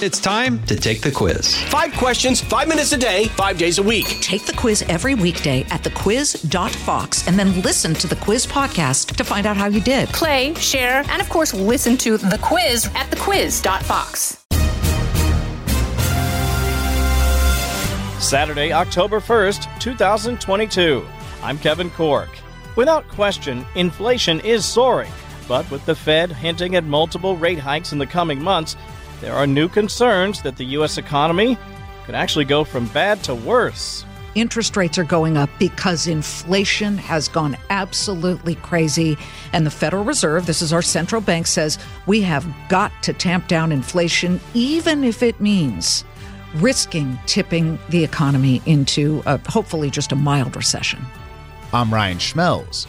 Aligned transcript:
It's 0.00 0.20
time 0.20 0.62
to 0.66 0.76
take 0.76 1.00
the 1.00 1.10
quiz. 1.10 1.56
Five 1.64 1.92
questions, 1.94 2.40
five 2.40 2.68
minutes 2.68 2.92
a 2.92 2.96
day, 2.96 3.24
five 3.30 3.58
days 3.58 3.78
a 3.78 3.82
week. 3.82 4.06
Take 4.20 4.46
the 4.46 4.52
quiz 4.52 4.82
every 4.82 5.16
weekday 5.16 5.62
at 5.70 5.82
thequiz.fox 5.82 7.26
and 7.26 7.36
then 7.36 7.60
listen 7.62 7.94
to 7.94 8.06
the 8.06 8.14
quiz 8.14 8.46
podcast 8.46 9.16
to 9.16 9.24
find 9.24 9.44
out 9.44 9.56
how 9.56 9.66
you 9.66 9.80
did. 9.80 10.08
Play, 10.10 10.54
share, 10.54 11.02
and 11.08 11.20
of 11.20 11.28
course, 11.28 11.52
listen 11.52 11.96
to 11.96 12.16
the 12.16 12.38
quiz 12.40 12.86
at 12.94 13.10
thequiz.fox. 13.10 14.44
Saturday, 18.22 18.72
October 18.72 19.18
1st, 19.18 19.80
2022. 19.80 21.04
I'm 21.42 21.58
Kevin 21.58 21.90
Corke. 21.90 22.38
Without 22.76 23.08
question, 23.08 23.66
inflation 23.74 24.38
is 24.40 24.64
soaring, 24.64 25.10
but 25.48 25.68
with 25.72 25.84
the 25.86 25.96
Fed 25.96 26.30
hinting 26.30 26.76
at 26.76 26.84
multiple 26.84 27.36
rate 27.36 27.58
hikes 27.58 27.90
in 27.90 27.98
the 27.98 28.06
coming 28.06 28.40
months, 28.40 28.76
there 29.20 29.34
are 29.34 29.46
new 29.46 29.68
concerns 29.68 30.42
that 30.42 30.56
the 30.56 30.64
U.S. 30.64 30.98
economy 30.98 31.58
could 32.04 32.14
actually 32.14 32.44
go 32.44 32.64
from 32.64 32.86
bad 32.88 33.22
to 33.24 33.34
worse. 33.34 34.04
Interest 34.34 34.76
rates 34.76 34.98
are 34.98 35.04
going 35.04 35.36
up 35.36 35.50
because 35.58 36.06
inflation 36.06 36.96
has 36.96 37.28
gone 37.28 37.56
absolutely 37.70 38.54
crazy. 38.56 39.16
And 39.52 39.66
the 39.66 39.70
Federal 39.70 40.04
Reserve, 40.04 40.46
this 40.46 40.62
is 40.62 40.72
our 40.72 40.82
central 40.82 41.20
bank, 41.20 41.46
says 41.46 41.78
we 42.06 42.22
have 42.22 42.46
got 42.68 42.92
to 43.02 43.12
tamp 43.12 43.48
down 43.48 43.72
inflation, 43.72 44.40
even 44.54 45.02
if 45.02 45.22
it 45.22 45.40
means 45.40 46.04
risking 46.54 47.18
tipping 47.26 47.78
the 47.88 48.04
economy 48.04 48.62
into 48.64 49.22
a, 49.26 49.38
hopefully 49.50 49.90
just 49.90 50.12
a 50.12 50.16
mild 50.16 50.54
recession. 50.56 51.04
I'm 51.72 51.92
Ryan 51.92 52.18
Schmelz. 52.18 52.86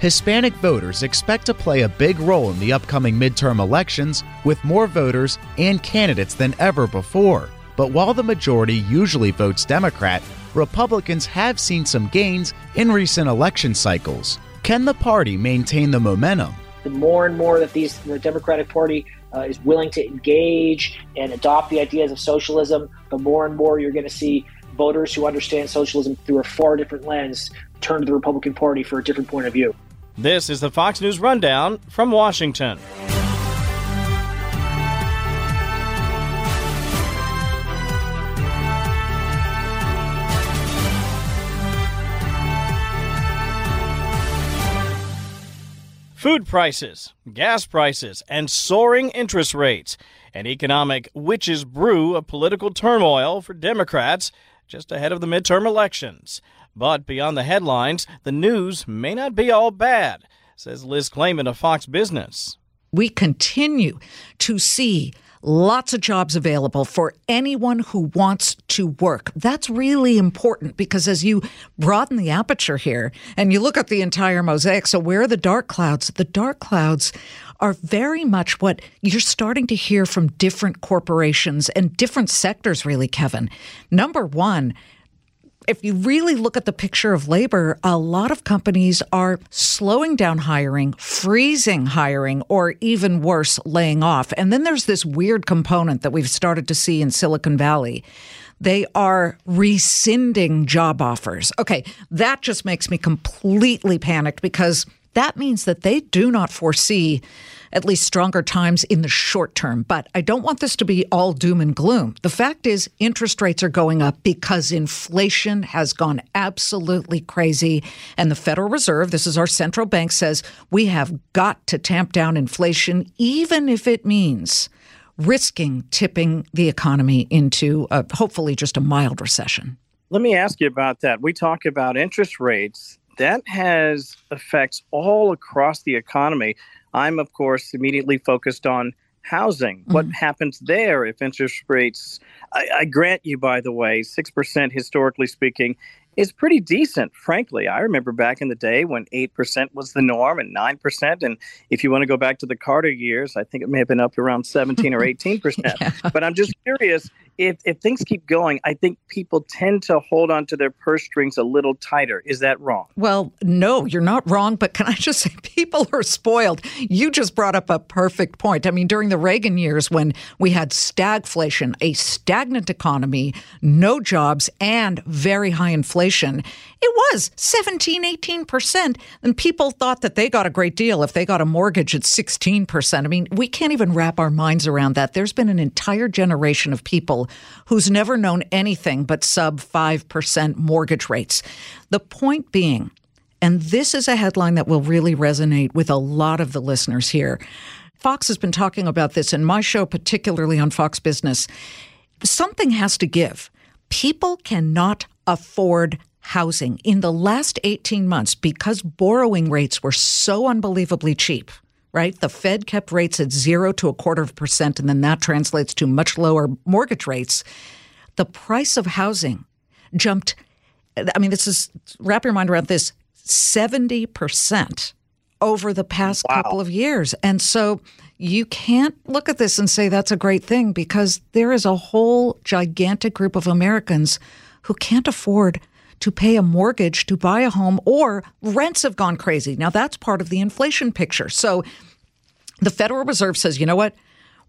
Hispanic 0.00 0.52
voters 0.54 1.02
expect 1.02 1.44
to 1.46 1.54
play 1.54 1.82
a 1.82 1.88
big 1.88 2.20
role 2.20 2.52
in 2.52 2.60
the 2.60 2.72
upcoming 2.72 3.16
midterm 3.16 3.58
elections 3.58 4.22
with 4.44 4.62
more 4.62 4.86
voters 4.86 5.40
and 5.58 5.82
candidates 5.82 6.34
than 6.34 6.54
ever 6.60 6.86
before. 6.86 7.48
But 7.76 7.90
while 7.90 8.14
the 8.14 8.22
majority 8.22 8.74
usually 8.74 9.32
votes 9.32 9.64
Democrat, 9.64 10.22
Republicans 10.54 11.26
have 11.26 11.58
seen 11.58 11.84
some 11.84 12.06
gains 12.08 12.54
in 12.76 12.92
recent 12.92 13.28
election 13.28 13.74
cycles. 13.74 14.38
Can 14.62 14.84
the 14.84 14.94
party 14.94 15.36
maintain 15.36 15.90
the 15.90 15.98
momentum? 15.98 16.54
The 16.84 16.90
more 16.90 17.26
and 17.26 17.36
more 17.36 17.58
that 17.58 17.72
these 17.72 17.98
the 17.98 18.20
Democratic 18.20 18.68
Party 18.68 19.04
uh, 19.34 19.40
is 19.40 19.58
willing 19.64 19.90
to 19.90 20.06
engage 20.06 21.00
and 21.16 21.32
adopt 21.32 21.70
the 21.70 21.80
ideas 21.80 22.12
of 22.12 22.20
socialism, 22.20 22.88
the 23.10 23.18
more 23.18 23.46
and 23.46 23.56
more 23.56 23.80
you're 23.80 23.90
going 23.90 24.06
to 24.06 24.14
see 24.14 24.46
voters 24.76 25.12
who 25.12 25.26
understand 25.26 25.68
socialism 25.68 26.14
through 26.24 26.38
a 26.38 26.44
far 26.44 26.76
different 26.76 27.04
lens 27.04 27.50
turn 27.80 28.00
to 28.02 28.06
the 28.06 28.14
Republican 28.14 28.54
Party 28.54 28.84
for 28.84 29.00
a 29.00 29.04
different 29.04 29.28
point 29.28 29.48
of 29.48 29.52
view. 29.52 29.74
This 30.20 30.50
is 30.50 30.58
the 30.58 30.72
Fox 30.72 31.00
News 31.00 31.20
Rundown 31.20 31.78
from 31.88 32.10
Washington. 32.10 32.76
Food 46.16 46.48
prices, 46.48 47.14
gas 47.32 47.64
prices, 47.64 48.24
and 48.28 48.50
soaring 48.50 49.10
interest 49.10 49.54
rates. 49.54 49.96
An 50.34 50.48
economic 50.48 51.08
witch's 51.14 51.64
brew 51.64 52.16
of 52.16 52.26
political 52.26 52.72
turmoil 52.72 53.40
for 53.40 53.54
Democrats 53.54 54.32
just 54.66 54.92
ahead 54.92 55.12
of 55.12 55.20
the 55.20 55.26
midterm 55.28 55.64
elections. 55.64 56.42
But 56.78 57.06
beyond 57.06 57.36
the 57.36 57.42
headlines, 57.42 58.06
the 58.22 58.30
news 58.30 58.86
may 58.86 59.12
not 59.12 59.34
be 59.34 59.50
all 59.50 59.72
bad, 59.72 60.22
says 60.54 60.84
Liz 60.84 61.08
Claman 61.08 61.48
of 61.48 61.58
Fox 61.58 61.86
Business. 61.86 62.56
We 62.92 63.08
continue 63.08 63.98
to 64.38 64.60
see 64.60 65.12
lots 65.42 65.92
of 65.92 66.00
jobs 66.00 66.36
available 66.36 66.84
for 66.84 67.14
anyone 67.28 67.80
who 67.80 68.12
wants 68.14 68.54
to 68.68 68.86
work. 68.86 69.32
That's 69.34 69.68
really 69.68 70.18
important 70.18 70.76
because 70.76 71.08
as 71.08 71.24
you 71.24 71.42
broaden 71.78 72.16
the 72.16 72.30
aperture 72.30 72.76
here 72.76 73.10
and 73.36 73.52
you 73.52 73.58
look 73.58 73.76
at 73.76 73.88
the 73.88 74.00
entire 74.00 74.44
mosaic, 74.44 74.86
so 74.86 75.00
where 75.00 75.22
are 75.22 75.26
the 75.26 75.36
dark 75.36 75.66
clouds? 75.66 76.12
The 76.14 76.24
dark 76.24 76.60
clouds 76.60 77.12
are 77.58 77.72
very 77.72 78.24
much 78.24 78.60
what 78.60 78.80
you're 79.02 79.20
starting 79.20 79.66
to 79.66 79.74
hear 79.74 80.06
from 80.06 80.28
different 80.28 80.80
corporations 80.80 81.68
and 81.70 81.96
different 81.96 82.30
sectors, 82.30 82.86
really, 82.86 83.08
Kevin. 83.08 83.50
Number 83.90 84.24
one, 84.24 84.74
if 85.68 85.84
you 85.84 85.94
really 85.94 86.34
look 86.34 86.56
at 86.56 86.64
the 86.64 86.72
picture 86.72 87.12
of 87.12 87.28
labor, 87.28 87.78
a 87.84 87.98
lot 87.98 88.30
of 88.30 88.44
companies 88.44 89.02
are 89.12 89.38
slowing 89.50 90.16
down 90.16 90.38
hiring, 90.38 90.94
freezing 90.94 91.86
hiring, 91.86 92.42
or 92.48 92.74
even 92.80 93.20
worse, 93.20 93.60
laying 93.66 94.02
off. 94.02 94.32
And 94.38 94.52
then 94.52 94.62
there's 94.64 94.86
this 94.86 95.04
weird 95.04 95.44
component 95.46 96.02
that 96.02 96.10
we've 96.10 96.30
started 96.30 96.66
to 96.68 96.74
see 96.74 97.02
in 97.02 97.10
Silicon 97.10 97.58
Valley. 97.58 98.02
They 98.60 98.86
are 98.94 99.36
rescinding 99.44 100.66
job 100.66 101.02
offers. 101.02 101.52
Okay, 101.58 101.84
that 102.10 102.40
just 102.40 102.64
makes 102.64 102.90
me 102.90 102.96
completely 102.96 103.98
panicked 103.98 104.40
because 104.42 104.86
that 105.12 105.36
means 105.36 105.64
that 105.66 105.82
they 105.82 106.00
do 106.00 106.30
not 106.30 106.50
foresee 106.50 107.20
at 107.72 107.84
least 107.84 108.04
stronger 108.04 108.42
times 108.42 108.84
in 108.84 109.02
the 109.02 109.08
short 109.08 109.54
term. 109.54 109.82
But 109.82 110.08
I 110.14 110.20
don't 110.20 110.42
want 110.42 110.60
this 110.60 110.76
to 110.76 110.84
be 110.84 111.04
all 111.12 111.32
doom 111.32 111.60
and 111.60 111.74
gloom. 111.74 112.14
The 112.22 112.30
fact 112.30 112.66
is, 112.66 112.88
interest 112.98 113.40
rates 113.40 113.62
are 113.62 113.68
going 113.68 114.02
up 114.02 114.22
because 114.22 114.72
inflation 114.72 115.62
has 115.62 115.92
gone 115.92 116.20
absolutely 116.34 117.20
crazy. 117.20 117.82
And 118.16 118.30
the 118.30 118.36
Federal 118.36 118.68
Reserve, 118.68 119.10
this 119.10 119.26
is 119.26 119.38
our 119.38 119.46
central 119.46 119.86
bank, 119.86 120.12
says 120.12 120.42
we 120.70 120.86
have 120.86 121.18
got 121.32 121.66
to 121.68 121.78
tamp 121.78 122.12
down 122.12 122.36
inflation, 122.36 123.10
even 123.18 123.68
if 123.68 123.86
it 123.86 124.04
means 124.04 124.68
risking 125.18 125.82
tipping 125.90 126.46
the 126.52 126.68
economy 126.68 127.26
into 127.30 127.86
a, 127.90 128.04
hopefully 128.14 128.54
just 128.54 128.76
a 128.76 128.80
mild 128.80 129.20
recession. 129.20 129.76
Let 130.10 130.22
me 130.22 130.34
ask 130.34 130.60
you 130.60 130.66
about 130.66 131.00
that. 131.00 131.20
We 131.20 131.32
talk 131.32 131.64
about 131.66 131.96
interest 131.96 132.40
rates. 132.40 132.98
That 133.18 133.42
has 133.46 134.16
effects 134.30 134.82
all 134.90 135.32
across 135.32 135.82
the 135.82 135.96
economy. 135.96 136.56
I'm, 136.94 137.18
of 137.18 137.32
course, 137.32 137.74
immediately 137.74 138.18
focused 138.18 138.66
on 138.66 138.92
housing. 139.22 139.80
Mm-hmm. 139.80 139.92
What 139.92 140.06
happens 140.12 140.58
there 140.60 141.04
if 141.04 141.20
interest 141.22 141.62
rates, 141.68 142.20
I, 142.52 142.66
I 142.78 142.84
grant 142.84 143.24
you, 143.24 143.38
by 143.38 143.60
the 143.60 143.72
way, 143.72 144.00
6% 144.00 144.72
historically 144.72 145.26
speaking, 145.26 145.76
is 146.16 146.32
pretty 146.32 146.58
decent, 146.58 147.14
frankly. 147.14 147.68
I 147.68 147.78
remember 147.78 148.10
back 148.10 148.40
in 148.40 148.48
the 148.48 148.56
day 148.56 148.84
when 148.84 149.04
8% 149.14 149.68
was 149.72 149.92
the 149.92 150.02
norm 150.02 150.40
and 150.40 150.54
9%. 150.54 151.22
And 151.22 151.36
if 151.70 151.84
you 151.84 151.92
want 151.92 152.02
to 152.02 152.06
go 152.06 152.16
back 152.16 152.38
to 152.40 152.46
the 152.46 152.56
Carter 152.56 152.90
years, 152.90 153.36
I 153.36 153.44
think 153.44 153.62
it 153.62 153.68
may 153.68 153.78
have 153.78 153.86
been 153.86 154.00
up 154.00 154.18
around 154.18 154.44
17 154.44 154.92
or 154.94 155.00
18%. 155.00 155.58
yeah. 155.80 155.92
But 156.12 156.24
I'm 156.24 156.34
just 156.34 156.54
curious 156.64 157.08
if, 157.38 157.58
if 157.64 157.78
things 157.78 158.02
keep 158.04 158.26
going, 158.26 158.60
I 158.64 158.74
think 158.74 158.98
people 159.08 159.46
tend 159.48 159.84
to 159.84 160.00
hold 160.00 160.30
on 160.30 160.44
to 160.46 160.56
their 160.56 160.70
purse 160.70 161.04
strings 161.04 161.38
a 161.38 161.44
little 161.44 161.76
tighter. 161.76 162.22
Is 162.26 162.40
that 162.40 162.60
wrong? 162.60 162.86
Well, 162.96 163.32
no, 163.42 163.84
you're 163.84 164.02
not 164.02 164.28
wrong. 164.28 164.56
But 164.56 164.74
can 164.74 164.86
I 164.86 164.94
just 164.94 165.20
say, 165.20 165.30
people 165.42 165.86
are 165.92 166.02
spoiled. 166.02 166.60
You 166.76 167.10
just 167.10 167.34
brought 167.34 167.54
up 167.54 167.70
a 167.70 167.78
perfect 167.78 168.38
point. 168.38 168.66
I 168.66 168.72
mean, 168.72 168.88
during 168.88 169.08
the 169.08 169.16
Reagan 169.16 169.56
years 169.56 169.90
when 169.90 170.12
we 170.38 170.50
had 170.50 170.70
stagflation, 170.70 171.74
a 171.80 171.92
stagnant 171.92 172.68
economy, 172.68 173.34
no 173.62 174.00
jobs, 174.00 174.50
and 174.60 175.02
very 175.04 175.50
high 175.50 175.70
inflation, 175.70 176.42
it 176.80 176.94
was 177.12 177.30
17, 177.36 178.04
18%. 178.04 178.96
And 179.22 179.36
people 179.36 179.70
thought 179.70 180.00
that 180.00 180.16
they 180.16 180.28
got 180.28 180.46
a 180.46 180.50
great 180.50 180.74
deal 180.74 181.02
if 181.02 181.12
they 181.12 181.24
got 181.24 181.40
a 181.40 181.46
mortgage 181.46 181.94
at 181.94 182.02
16%. 182.02 183.04
I 183.04 183.08
mean, 183.08 183.28
we 183.30 183.46
can't 183.46 183.72
even 183.72 183.94
wrap 183.94 184.18
our 184.18 184.30
minds 184.30 184.66
around 184.66 184.94
that. 184.96 185.12
There's 185.12 185.32
been 185.32 185.48
an 185.48 185.58
entire 185.58 186.08
generation 186.08 186.72
of 186.72 186.82
people 186.82 187.27
who's 187.66 187.90
never 187.90 188.16
known 188.16 188.42
anything 188.52 189.04
but 189.04 189.24
sub 189.24 189.60
5% 189.60 190.56
mortgage 190.56 191.08
rates. 191.08 191.42
The 191.90 192.00
point 192.00 192.52
being, 192.52 192.90
and 193.40 193.60
this 193.60 193.94
is 193.94 194.08
a 194.08 194.16
headline 194.16 194.54
that 194.54 194.68
will 194.68 194.80
really 194.80 195.14
resonate 195.14 195.74
with 195.74 195.90
a 195.90 195.96
lot 195.96 196.40
of 196.40 196.52
the 196.52 196.60
listeners 196.60 197.10
here. 197.10 197.40
Fox 197.94 198.28
has 198.28 198.38
been 198.38 198.52
talking 198.52 198.86
about 198.86 199.14
this 199.14 199.32
in 199.32 199.44
my 199.44 199.60
show, 199.60 199.84
particularly 199.84 200.58
on 200.58 200.70
Fox 200.70 200.98
Business. 201.00 201.48
Something 202.22 202.70
has 202.70 202.96
to 202.98 203.06
give. 203.06 203.50
People 203.88 204.36
cannot 204.38 205.06
afford 205.26 205.98
housing 206.20 206.78
in 206.84 207.00
the 207.00 207.12
last 207.12 207.58
18 207.64 208.06
months 208.06 208.34
because 208.34 208.82
borrowing 208.82 209.50
rates 209.50 209.82
were 209.82 209.92
so 209.92 210.46
unbelievably 210.46 211.14
cheap 211.14 211.50
right? 211.92 212.18
The 212.20 212.28
Fed 212.28 212.66
kept 212.66 212.92
rates 212.92 213.20
at 213.20 213.32
zero 213.32 213.72
to 213.72 213.88
a 213.88 213.94
quarter 213.94 214.22
of 214.22 214.30
a 214.30 214.34
percent, 214.34 214.78
and 214.78 214.88
then 214.88 215.00
that 215.02 215.20
translates 215.20 215.74
to 215.74 215.86
much 215.86 216.18
lower 216.18 216.48
mortgage 216.64 217.06
rates. 217.06 217.44
The 218.16 218.26
price 218.26 218.76
of 218.76 218.86
housing 218.86 219.44
jumped. 219.94 220.34
I 220.96 221.18
mean, 221.18 221.30
this 221.30 221.46
is 221.46 221.70
wrap 222.00 222.24
your 222.24 222.32
mind 222.32 222.50
around 222.50 222.66
this 222.66 222.92
70% 223.24 224.92
over 225.40 225.72
the 225.72 225.84
past 225.84 226.24
wow. 226.28 226.42
couple 226.42 226.60
of 226.60 226.70
years. 226.70 227.14
And 227.22 227.40
so 227.40 227.80
you 228.16 228.44
can't 228.46 228.96
look 229.06 229.28
at 229.28 229.38
this 229.38 229.58
and 229.58 229.70
say 229.70 229.88
that's 229.88 230.10
a 230.10 230.16
great 230.16 230.44
thing 230.44 230.72
because 230.72 231.20
there 231.32 231.52
is 231.52 231.64
a 231.64 231.76
whole 231.76 232.38
gigantic 232.44 233.14
group 233.14 233.36
of 233.36 233.46
Americans 233.46 234.18
who 234.62 234.74
can't 234.74 235.06
afford 235.06 235.60
to 236.00 236.10
pay 236.10 236.36
a 236.36 236.42
mortgage 236.42 237.06
to 237.06 237.16
buy 237.16 237.40
a 237.40 237.50
home, 237.50 237.80
or 237.84 238.24
rents 238.42 238.82
have 238.82 238.96
gone 238.96 239.16
crazy. 239.16 239.56
Now, 239.56 239.70
that's 239.70 239.96
part 239.96 240.20
of 240.20 240.28
the 240.28 240.40
inflation 240.40 240.92
picture. 240.92 241.28
So 241.28 241.64
the 242.60 242.70
Federal 242.70 243.04
Reserve 243.04 243.36
says, 243.36 243.58
you 243.60 243.66
know 243.66 243.76
what? 243.76 243.94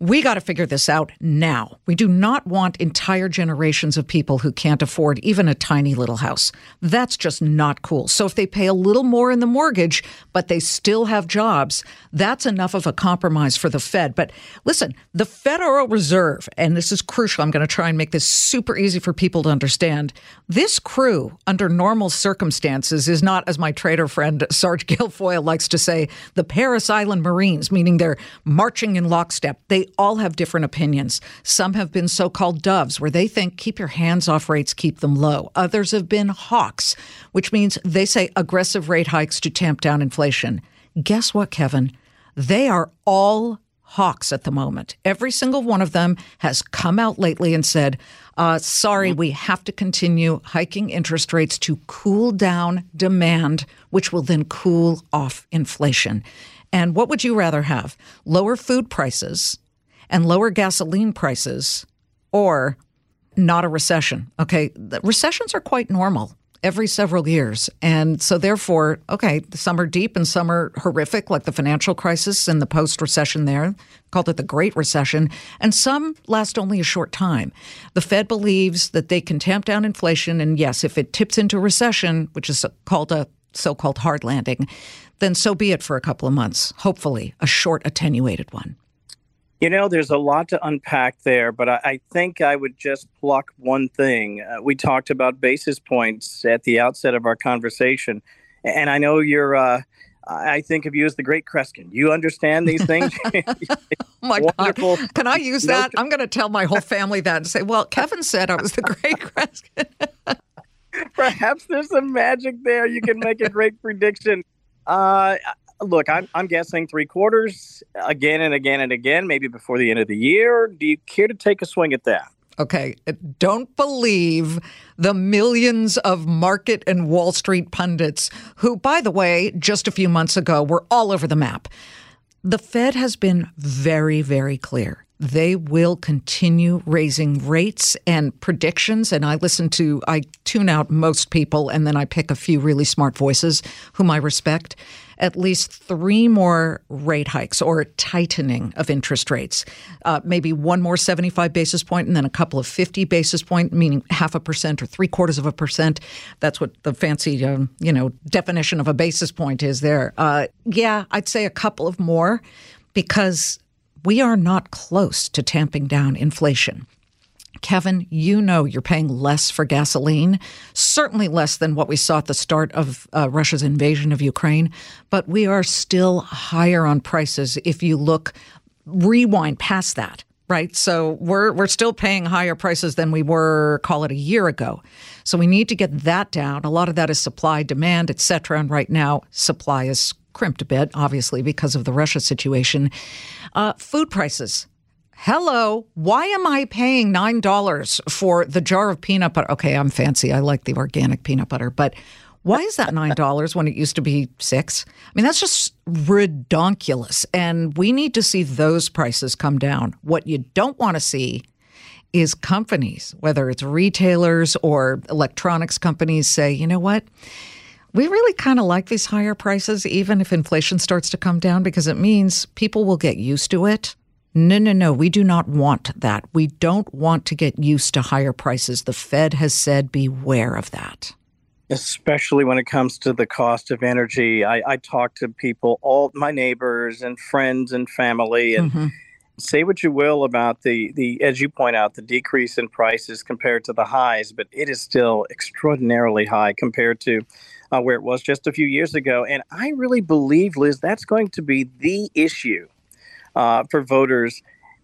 We 0.01 0.21
got 0.21 0.35
to 0.35 0.41
figure 0.41 0.65
this 0.65 0.87
out 0.87 1.11
now. 1.19 1.77
We 1.85 1.93
do 1.93 2.07
not 2.07 2.47
want 2.47 2.77
entire 2.77 3.27
generations 3.27 3.97
of 3.97 4.07
people 4.07 4.37
who 4.37 4.53
can't 4.53 4.81
afford 4.81 5.19
even 5.19 5.49
a 5.49 5.53
tiny 5.53 5.93
little 5.93 6.15
house. 6.17 6.53
That's 6.81 7.17
just 7.17 7.41
not 7.41 7.81
cool. 7.81 8.07
So 8.07 8.25
if 8.25 8.35
they 8.35 8.47
pay 8.47 8.67
a 8.67 8.73
little 8.73 9.03
more 9.03 9.29
in 9.29 9.41
the 9.41 9.45
mortgage, 9.45 10.01
but 10.31 10.47
they 10.47 10.61
still 10.61 11.05
have 11.05 11.27
jobs, 11.27 11.83
that's 12.13 12.45
enough 12.45 12.73
of 12.73 12.87
a 12.87 12.93
compromise 12.93 13.57
for 13.57 13.67
the 13.67 13.79
Fed. 13.81 14.15
But 14.15 14.31
listen, 14.63 14.95
the 15.13 15.25
Federal 15.25 15.89
Reserve, 15.89 16.47
and 16.55 16.77
this 16.77 16.93
is 16.93 17.01
crucial, 17.01 17.43
I'm 17.43 17.51
going 17.51 17.59
to 17.59 17.67
try 17.67 17.89
and 17.89 17.97
make 17.97 18.11
this 18.11 18.25
super 18.25 18.77
easy 18.77 18.99
for 18.99 19.11
people 19.11 19.43
to 19.43 19.49
understand. 19.49 20.13
This 20.47 20.79
crew, 20.79 21.37
under 21.45 21.67
normal 21.67 22.09
circumstances, 22.09 23.09
is 23.09 23.21
not, 23.21 23.43
as 23.47 23.59
my 23.59 23.73
trader 23.73 24.07
friend 24.07 24.45
Sarge 24.49 24.85
Guilfoyle 24.85 25.43
likes 25.43 25.67
to 25.67 25.77
say, 25.77 26.07
the 26.35 26.45
Parris 26.45 26.89
Island 26.89 27.21
Marines, 27.21 27.69
meaning 27.69 27.97
they're 27.97 28.17
marching 28.45 28.95
in 28.95 29.09
lockstep. 29.09 29.59
They 29.67 29.88
all 29.97 30.17
have 30.17 30.35
different 30.35 30.65
opinions. 30.65 31.21
Some 31.43 31.73
have 31.73 31.91
been 31.91 32.07
so 32.07 32.29
called 32.29 32.61
doves, 32.61 32.99
where 32.99 33.09
they 33.09 33.27
think 33.27 33.57
keep 33.57 33.79
your 33.79 33.89
hands 33.89 34.27
off 34.27 34.49
rates, 34.49 34.73
keep 34.73 34.99
them 34.99 35.15
low. 35.15 35.51
Others 35.55 35.91
have 35.91 36.07
been 36.09 36.29
hawks, 36.29 36.95
which 37.31 37.51
means 37.51 37.77
they 37.83 38.05
say 38.05 38.29
aggressive 38.35 38.89
rate 38.89 39.07
hikes 39.07 39.39
to 39.41 39.49
tamp 39.49 39.81
down 39.81 40.01
inflation. 40.01 40.61
Guess 41.01 41.33
what, 41.33 41.51
Kevin? 41.51 41.91
They 42.35 42.67
are 42.67 42.91
all 43.05 43.59
hawks 43.81 44.31
at 44.31 44.43
the 44.43 44.51
moment. 44.51 44.95
Every 45.03 45.31
single 45.31 45.63
one 45.63 45.81
of 45.81 45.93
them 45.93 46.15
has 46.39 46.61
come 46.61 46.99
out 46.99 47.17
lately 47.17 47.55
and 47.55 47.65
said, 47.65 47.97
uh, 48.37 48.59
sorry, 48.59 49.11
we 49.11 49.31
have 49.31 49.63
to 49.63 49.71
continue 49.71 50.41
hiking 50.43 50.91
interest 50.91 51.33
rates 51.33 51.57
to 51.59 51.79
cool 51.87 52.31
down 52.31 52.85
demand, 52.95 53.65
which 53.89 54.13
will 54.13 54.21
then 54.21 54.45
cool 54.45 55.01
off 55.11 55.47
inflation. 55.51 56.23
And 56.71 56.95
what 56.95 57.09
would 57.09 57.23
you 57.23 57.35
rather 57.35 57.63
have? 57.63 57.97
Lower 58.25 58.55
food 58.55 58.89
prices 58.89 59.57
and 60.09 60.25
lower 60.25 60.49
gasoline 60.49 61.13
prices 61.13 61.85
or 62.31 62.77
not 63.35 63.65
a 63.65 63.67
recession? 63.67 64.31
Okay, 64.39 64.71
the 64.75 64.99
recessions 65.03 65.53
are 65.53 65.61
quite 65.61 65.89
normal 65.89 66.35
every 66.63 66.87
several 66.87 67.27
years. 67.27 67.69
And 67.81 68.21
so, 68.21 68.37
therefore, 68.37 68.99
okay, 69.09 69.41
some 69.53 69.79
are 69.79 69.85
deep 69.85 70.15
and 70.15 70.27
some 70.27 70.51
are 70.51 70.71
horrific, 70.77 71.29
like 71.29 71.43
the 71.43 71.51
financial 71.51 71.95
crisis 71.95 72.47
and 72.47 72.61
the 72.61 72.65
post 72.65 73.01
recession 73.01 73.45
there, 73.45 73.75
called 74.11 74.29
it 74.29 74.37
the 74.37 74.43
Great 74.43 74.75
Recession, 74.75 75.29
and 75.59 75.73
some 75.73 76.15
last 76.27 76.59
only 76.59 76.79
a 76.79 76.83
short 76.83 77.11
time. 77.11 77.51
The 77.93 78.01
Fed 78.01 78.27
believes 78.27 78.89
that 78.89 79.09
they 79.09 79.21
can 79.21 79.39
tamp 79.39 79.65
down 79.65 79.85
inflation. 79.85 80.41
And 80.41 80.59
yes, 80.59 80.83
if 80.83 80.97
it 80.97 81.13
tips 81.13 81.37
into 81.37 81.59
recession, 81.59 82.29
which 82.33 82.49
is 82.49 82.65
called 82.85 83.11
a 83.11 83.27
so 83.53 83.73
called 83.73 83.99
hard 83.99 84.23
landing, 84.23 84.67
then 85.19 85.35
so 85.35 85.55
be 85.55 85.71
it 85.71 85.81
for 85.81 85.95
a 85.95 86.01
couple 86.01 86.27
of 86.27 86.33
months, 86.33 86.73
hopefully 86.77 87.33
a 87.39 87.47
short, 87.47 87.81
attenuated 87.85 88.51
one. 88.53 88.75
You 89.61 89.69
know, 89.69 89.89
there's 89.89 90.09
a 90.09 90.17
lot 90.17 90.47
to 90.49 90.65
unpack 90.65 91.21
there, 91.23 91.51
but 91.51 91.67
I, 91.67 91.79
I 91.83 91.99
think 92.11 92.39
I 92.39 92.55
would 92.55 92.77
just 92.77 93.07
pluck 93.19 93.51
one 93.57 93.89
thing. 93.89 94.41
Uh, 94.41 94.61
we 94.61 94.73
talked 94.73 95.09
about 95.09 95.41
basis 95.41 95.79
points 95.79 96.45
at 96.45 96.63
the 96.63 96.79
outset 96.79 97.13
of 97.13 97.25
our 97.25 97.35
conversation, 97.35 98.21
and 98.63 98.89
I 98.89 98.97
know 98.97 99.19
you're. 99.19 99.55
Uh, 99.55 99.81
I 100.29 100.61
think 100.61 100.85
of 100.85 100.93
you 100.93 101.05
as 101.05 101.15
the 101.15 101.23
great 101.23 101.45
Kreskin. 101.45 101.87
You 101.91 102.11
understand 102.11 102.67
these 102.67 102.85
things. 102.85 103.17
oh 103.33 103.75
my 104.21 104.39
Wonderful. 104.57 104.97
God. 104.97 105.13
Can 105.15 105.27
I 105.27 105.37
use 105.37 105.63
that? 105.63 105.91
I'm 105.97 106.07
going 106.07 106.19
to 106.19 106.27
tell 106.27 106.49
my 106.49 106.65
whole 106.65 106.81
family 106.81 107.19
that 107.21 107.37
and 107.37 107.47
say, 107.47 107.63
well, 107.63 107.85
Kevin 107.85 108.21
said 108.21 108.51
I 108.51 108.61
was 108.61 108.73
the 108.73 108.83
great 108.83 109.19
Kreskin. 109.19 110.37
Perhaps 111.13 111.65
there's 111.67 111.89
some 111.89 112.13
magic 112.13 112.55
there. 112.63 112.85
You 112.85 113.01
can 113.01 113.19
make 113.19 113.41
a 113.41 113.49
great 113.49 113.81
prediction. 113.81 114.43
Uh, 114.85 115.37
look, 115.81 116.09
I'm, 116.09 116.27
I'm 116.33 116.47
guessing 116.47 116.87
three 116.87 117.05
quarters 117.05 117.83
again 117.95 118.41
and 118.41 118.53
again 118.53 118.81
and 118.81 118.91
again, 118.91 119.27
maybe 119.27 119.47
before 119.47 119.77
the 119.77 119.89
end 119.89 119.99
of 119.99 120.07
the 120.07 120.17
year. 120.17 120.67
Do 120.67 120.85
you 120.85 120.97
care 121.05 121.27
to 121.27 121.33
take 121.33 121.61
a 121.61 121.65
swing 121.65 121.93
at 121.93 122.03
that? 122.03 122.31
Okay. 122.59 122.95
Uh, 123.07 123.13
don't 123.39 123.73
believe 123.77 124.59
the 124.97 125.13
millions 125.13 125.97
of 125.99 126.27
market 126.27 126.83
and 126.85 127.07
Wall 127.07 127.31
Street 127.31 127.71
pundits 127.71 128.29
who, 128.57 128.75
by 128.75 128.99
the 128.99 129.11
way, 129.11 129.51
just 129.57 129.87
a 129.87 129.91
few 129.91 130.09
months 130.09 130.35
ago 130.35 130.61
were 130.61 130.85
all 130.91 131.11
over 131.11 131.25
the 131.25 131.37
map. 131.37 131.69
The 132.43 132.57
Fed 132.57 132.95
has 132.95 133.15
been 133.15 133.49
very, 133.57 134.21
very 134.21 134.57
clear 134.57 135.05
they 135.19 135.55
will 135.55 135.97
continue 135.97 136.81
raising 136.85 137.45
rates 137.45 137.97
and 138.07 138.39
predictions. 138.39 139.11
And 139.11 139.25
I 139.25 139.35
listen 139.35 139.69
to, 139.71 140.01
I 140.07 140.21
tune 140.45 140.69
out 140.69 140.89
most 140.89 141.29
people 141.29 141.69
and 141.69 141.85
then 141.85 141.97
I 141.97 142.05
pick 142.05 142.31
a 142.31 142.35
few 142.35 142.59
really 142.59 142.85
smart 142.85 143.17
voices 143.17 143.61
whom 143.93 144.09
I 144.09 144.17
respect. 144.17 144.77
At 145.19 145.35
least 145.35 145.71
three 145.71 146.27
more 146.27 146.81
rate 146.89 147.27
hikes 147.27 147.61
or 147.61 147.83
tightening 147.83 148.73
of 148.77 148.89
interest 148.89 149.29
rates. 149.29 149.65
Uh, 150.05 150.21
maybe 150.23 150.53
one 150.53 150.81
more 150.81 150.97
75 150.97 151.51
basis 151.51 151.83
point 151.83 152.07
and 152.07 152.15
then 152.15 152.25
a 152.25 152.29
couple 152.29 152.59
of 152.59 152.65
50 152.67 153.03
basis 153.05 153.43
point, 153.43 153.73
meaning 153.73 154.03
half 154.09 154.35
a 154.35 154.39
percent 154.39 154.81
or 154.81 154.85
three 154.85 155.07
quarters 155.07 155.37
of 155.37 155.45
a 155.45 155.51
percent. 155.51 155.99
That's 156.39 156.61
what 156.61 156.81
the 156.83 156.93
fancy, 156.93 157.43
uh, 157.43 157.65
you 157.79 157.91
know, 157.91 158.09
definition 158.29 158.79
of 158.79 158.87
a 158.87 158.93
basis 158.93 159.31
point 159.31 159.63
is 159.63 159.81
there. 159.81 160.13
Uh, 160.17 160.47
yeah, 160.65 161.05
I'd 161.11 161.27
say 161.27 161.45
a 161.45 161.49
couple 161.49 161.87
of 161.87 161.99
more 161.99 162.41
because 162.93 163.59
we 164.05 164.21
are 164.21 164.37
not 164.37 164.71
close 164.71 165.29
to 165.29 165.43
tamping 165.43 165.87
down 165.87 166.15
inflation. 166.15 166.87
Kevin, 167.61 168.07
you 168.09 168.41
know 168.41 168.65
you're 168.65 168.81
paying 168.81 169.07
less 169.07 169.49
for 169.49 169.65
gasoline, 169.65 170.39
certainly 170.73 171.27
less 171.27 171.57
than 171.57 171.75
what 171.75 171.87
we 171.87 171.95
saw 171.95 172.19
at 172.19 172.25
the 172.25 172.33
start 172.33 172.71
of 172.73 173.07
uh, 173.13 173.29
Russia's 173.29 173.63
invasion 173.63 174.11
of 174.11 174.21
Ukraine, 174.21 174.71
but 175.09 175.27
we 175.27 175.45
are 175.45 175.63
still 175.63 176.21
higher 176.21 176.85
on 176.85 177.01
prices 177.01 177.57
if 177.65 177.83
you 177.83 177.97
look 177.97 178.33
rewind 178.85 179.59
past 179.59 179.95
that, 179.95 180.23
right? 180.47 180.75
So 180.75 181.17
we're 181.19 181.51
we're 181.51 181.67
still 181.67 181.93
paying 181.93 182.25
higher 182.25 182.55
prices 182.55 182.95
than 182.95 183.11
we 183.11 183.23
were 183.23 183.79
call 183.83 184.03
it 184.03 184.11
a 184.11 184.15
year 184.15 184.47
ago. 184.47 184.81
So 185.23 185.37
we 185.37 185.47
need 185.47 185.69
to 185.69 185.75
get 185.75 185.99
that 185.99 186.31
down. 186.31 186.61
A 186.63 186.69
lot 186.69 186.89
of 186.89 186.95
that 186.95 187.09
is 187.09 187.19
supply, 187.19 187.63
demand, 187.63 188.09
et 188.09 188.19
cetera, 188.19 188.59
and 188.59 188.69
right 188.69 188.89
now 188.89 189.21
supply 189.31 189.83
is 189.85 190.13
crimped 190.33 190.61
a 190.61 190.65
bit, 190.65 190.89
obviously 190.93 191.41
because 191.41 191.75
of 191.75 191.83
the 191.85 191.93
Russia 191.93 192.19
situation. 192.19 192.89
Uh, 193.53 193.73
food 193.77 194.09
prices. 194.09 194.67
Hello, 195.23 195.85
why 195.95 196.27
am 196.27 196.47
I 196.47 196.63
paying 196.63 197.13
$9 197.13 198.09
for 198.09 198.45
the 198.45 198.61
jar 198.61 198.89
of 198.89 199.01
peanut 199.01 199.33
butter? 199.33 199.51
Okay, 199.51 199.75
I'm 199.75 199.89
fancy. 199.89 200.31
I 200.31 200.39
like 200.39 200.63
the 200.63 200.75
organic 200.75 201.23
peanut 201.23 201.49
butter, 201.49 201.69
but 201.69 201.93
why 202.43 202.59
is 202.59 202.77
that 202.77 202.93
$9 202.93 203.53
when 203.53 203.67
it 203.67 203.75
used 203.75 203.97
to 203.97 204.01
be 204.01 204.29
6? 204.39 204.85
I 204.87 205.11
mean, 205.13 205.25
that's 205.25 205.41
just 205.41 205.73
redonkulous 205.87 207.25
and 207.33 207.77
we 207.77 207.91
need 207.91 208.13
to 208.13 208.23
see 208.23 208.43
those 208.43 208.87
prices 208.87 209.35
come 209.35 209.59
down. 209.59 209.93
What 210.03 210.25
you 210.25 210.37
don't 210.53 210.79
want 210.79 210.95
to 210.95 211.01
see 211.01 211.43
is 212.13 212.33
companies, 212.33 213.13
whether 213.19 213.49
it's 213.49 213.61
retailers 213.61 214.55
or 214.63 215.01
electronics 215.09 215.77
companies 215.77 216.29
say, 216.29 216.53
"You 216.53 216.65
know 216.65 216.79
what? 216.79 217.03
we 217.93 218.07
really 218.07 218.33
kind 218.33 218.59
of 218.59 218.65
like 218.65 218.87
these 218.87 219.07
higher 219.07 219.33
prices, 219.33 219.85
even 219.85 220.21
if 220.21 220.31
inflation 220.31 220.77
starts 220.79 221.09
to 221.09 221.17
come 221.17 221.39
down, 221.39 221.63
because 221.63 221.87
it 221.87 221.97
means 221.97 222.45
people 222.45 222.85
will 222.85 222.97
get 222.97 223.17
used 223.17 223.49
to 223.51 223.65
it. 223.65 223.95
No, 224.33 224.59
no, 224.59 224.73
no. 224.73 224.93
We 224.93 225.09
do 225.09 225.23
not 225.23 225.47
want 225.47 225.99
that. 225.99 226.25
We 226.33 226.47
don't 226.47 226.93
want 226.93 227.25
to 227.25 227.35
get 227.35 227.57
used 227.57 227.93
to 227.95 228.01
higher 228.01 228.33
prices. 228.33 228.83
The 228.83 228.93
Fed 228.93 229.35
has 229.35 229.53
said 229.53 229.91
beware 229.91 230.55
of 230.55 230.69
that. 230.71 231.13
Especially 231.71 232.43
when 232.45 232.57
it 232.57 232.65
comes 232.65 232.97
to 232.99 233.13
the 233.13 233.25
cost 233.25 233.71
of 233.71 233.83
energy. 233.83 234.43
I, 234.45 234.61
I 234.65 234.77
talk 234.77 235.15
to 235.15 235.29
people, 235.29 235.79
all 235.81 236.11
my 236.13 236.31
neighbors 236.31 237.01
and 237.01 237.19
friends 237.19 237.71
and 237.71 237.89
family, 237.89 238.55
and 238.55 238.71
mm-hmm. 238.71 238.87
say 239.39 239.63
what 239.63 239.83
you 239.83 239.91
will 239.91 240.23
about 240.23 240.61
the, 240.61 240.91
the, 240.93 241.21
as 241.21 241.39
you 241.41 241.49
point 241.49 241.75
out, 241.75 241.95
the 241.95 242.01
decrease 242.01 242.57
in 242.57 242.69
prices 242.69 243.21
compared 243.23 243.63
to 243.65 243.73
the 243.73 243.85
highs, 243.85 244.31
but 244.31 244.47
it 244.51 244.69
is 244.69 244.81
still 244.81 245.25
extraordinarily 245.29 246.25
high 246.25 246.53
compared 246.53 246.99
to 247.01 247.21
uh, 247.71 247.81
where 247.81 247.95
it 247.95 248.03
was 248.03 248.21
just 248.21 248.47
a 248.47 248.51
few 248.51 248.65
years 248.67 248.95
ago. 248.95 249.23
And 249.25 249.43
I 249.51 249.69
really 249.75 250.01
believe, 250.01 250.57
Liz, 250.57 250.79
that's 250.79 251.05
going 251.05 251.29
to 251.29 251.41
be 251.43 251.69
the 251.79 252.09
issue 252.15 252.67
uh, 253.39 253.63
for 253.71 253.81
voters 253.81 254.41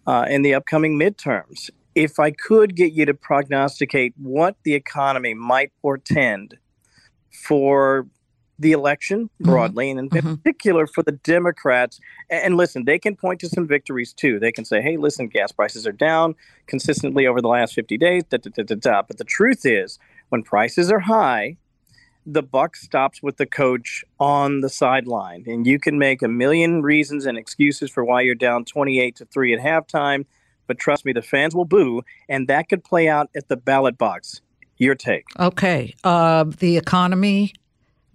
uh, 0.07 0.25
in 0.29 0.41
the 0.41 0.53
upcoming 0.53 0.97
midterms. 0.97 1.69
If 1.93 2.19
I 2.19 2.31
could 2.31 2.75
get 2.75 2.93
you 2.93 3.05
to 3.05 3.13
prognosticate 3.13 4.13
what 4.17 4.55
the 4.63 4.73
economy 4.75 5.33
might 5.33 5.73
portend 5.81 6.57
for 7.31 8.07
the 8.57 8.71
election 8.71 9.25
mm-hmm. 9.25 9.51
broadly, 9.51 9.89
mm-hmm. 9.89 9.99
and 9.99 10.15
in 10.15 10.21
mm-hmm. 10.21 10.35
particular 10.35 10.87
for 10.87 11.03
the 11.03 11.11
Democrats. 11.11 11.99
And 12.29 12.55
listen, 12.55 12.85
they 12.85 12.97
can 12.97 13.17
point 13.17 13.41
to 13.41 13.49
some 13.49 13.67
victories 13.67 14.13
too. 14.13 14.39
They 14.39 14.53
can 14.53 14.63
say, 14.63 14.81
hey, 14.81 14.95
listen, 14.95 15.27
gas 15.27 15.51
prices 15.51 15.85
are 15.85 15.91
down 15.91 16.35
consistently 16.65 17.27
over 17.27 17.41
the 17.41 17.49
last 17.49 17.73
50 17.73 17.97
days. 17.97 18.23
Da, 18.23 18.37
da, 18.37 18.63
da, 18.63 19.01
but 19.01 19.17
the 19.17 19.25
truth 19.25 19.65
is, 19.65 19.99
when 20.29 20.43
prices 20.43 20.89
are 20.89 20.99
high, 20.99 21.57
the 22.25 22.43
buck 22.43 22.75
stops 22.75 23.21
with 23.21 23.37
the 23.37 23.45
coach 23.45 24.03
on 24.19 24.61
the 24.61 24.69
sideline. 24.69 25.43
And 25.47 25.67
you 25.67 25.79
can 25.79 25.99
make 25.99 26.21
a 26.21 26.27
million 26.27 26.81
reasons 26.81 27.25
and 27.25 27.37
excuses 27.37 27.91
for 27.91 28.03
why 28.03 28.21
you're 28.21 28.35
down 28.35 28.65
28 28.65 29.15
to 29.17 29.25
3 29.25 29.53
at 29.53 29.59
halftime, 29.59 30.25
but 30.67 30.79
trust 30.79 31.05
me, 31.05 31.13
the 31.13 31.21
fans 31.21 31.55
will 31.55 31.65
boo, 31.65 32.01
and 32.27 32.47
that 32.47 32.69
could 32.69 32.83
play 32.83 33.07
out 33.07 33.29
at 33.35 33.47
the 33.47 33.57
ballot 33.57 33.97
box. 33.97 34.41
Your 34.77 34.95
take. 34.95 35.25
Okay. 35.39 35.95
Uh, 36.03 36.43
the 36.43 36.75
economy 36.75 37.53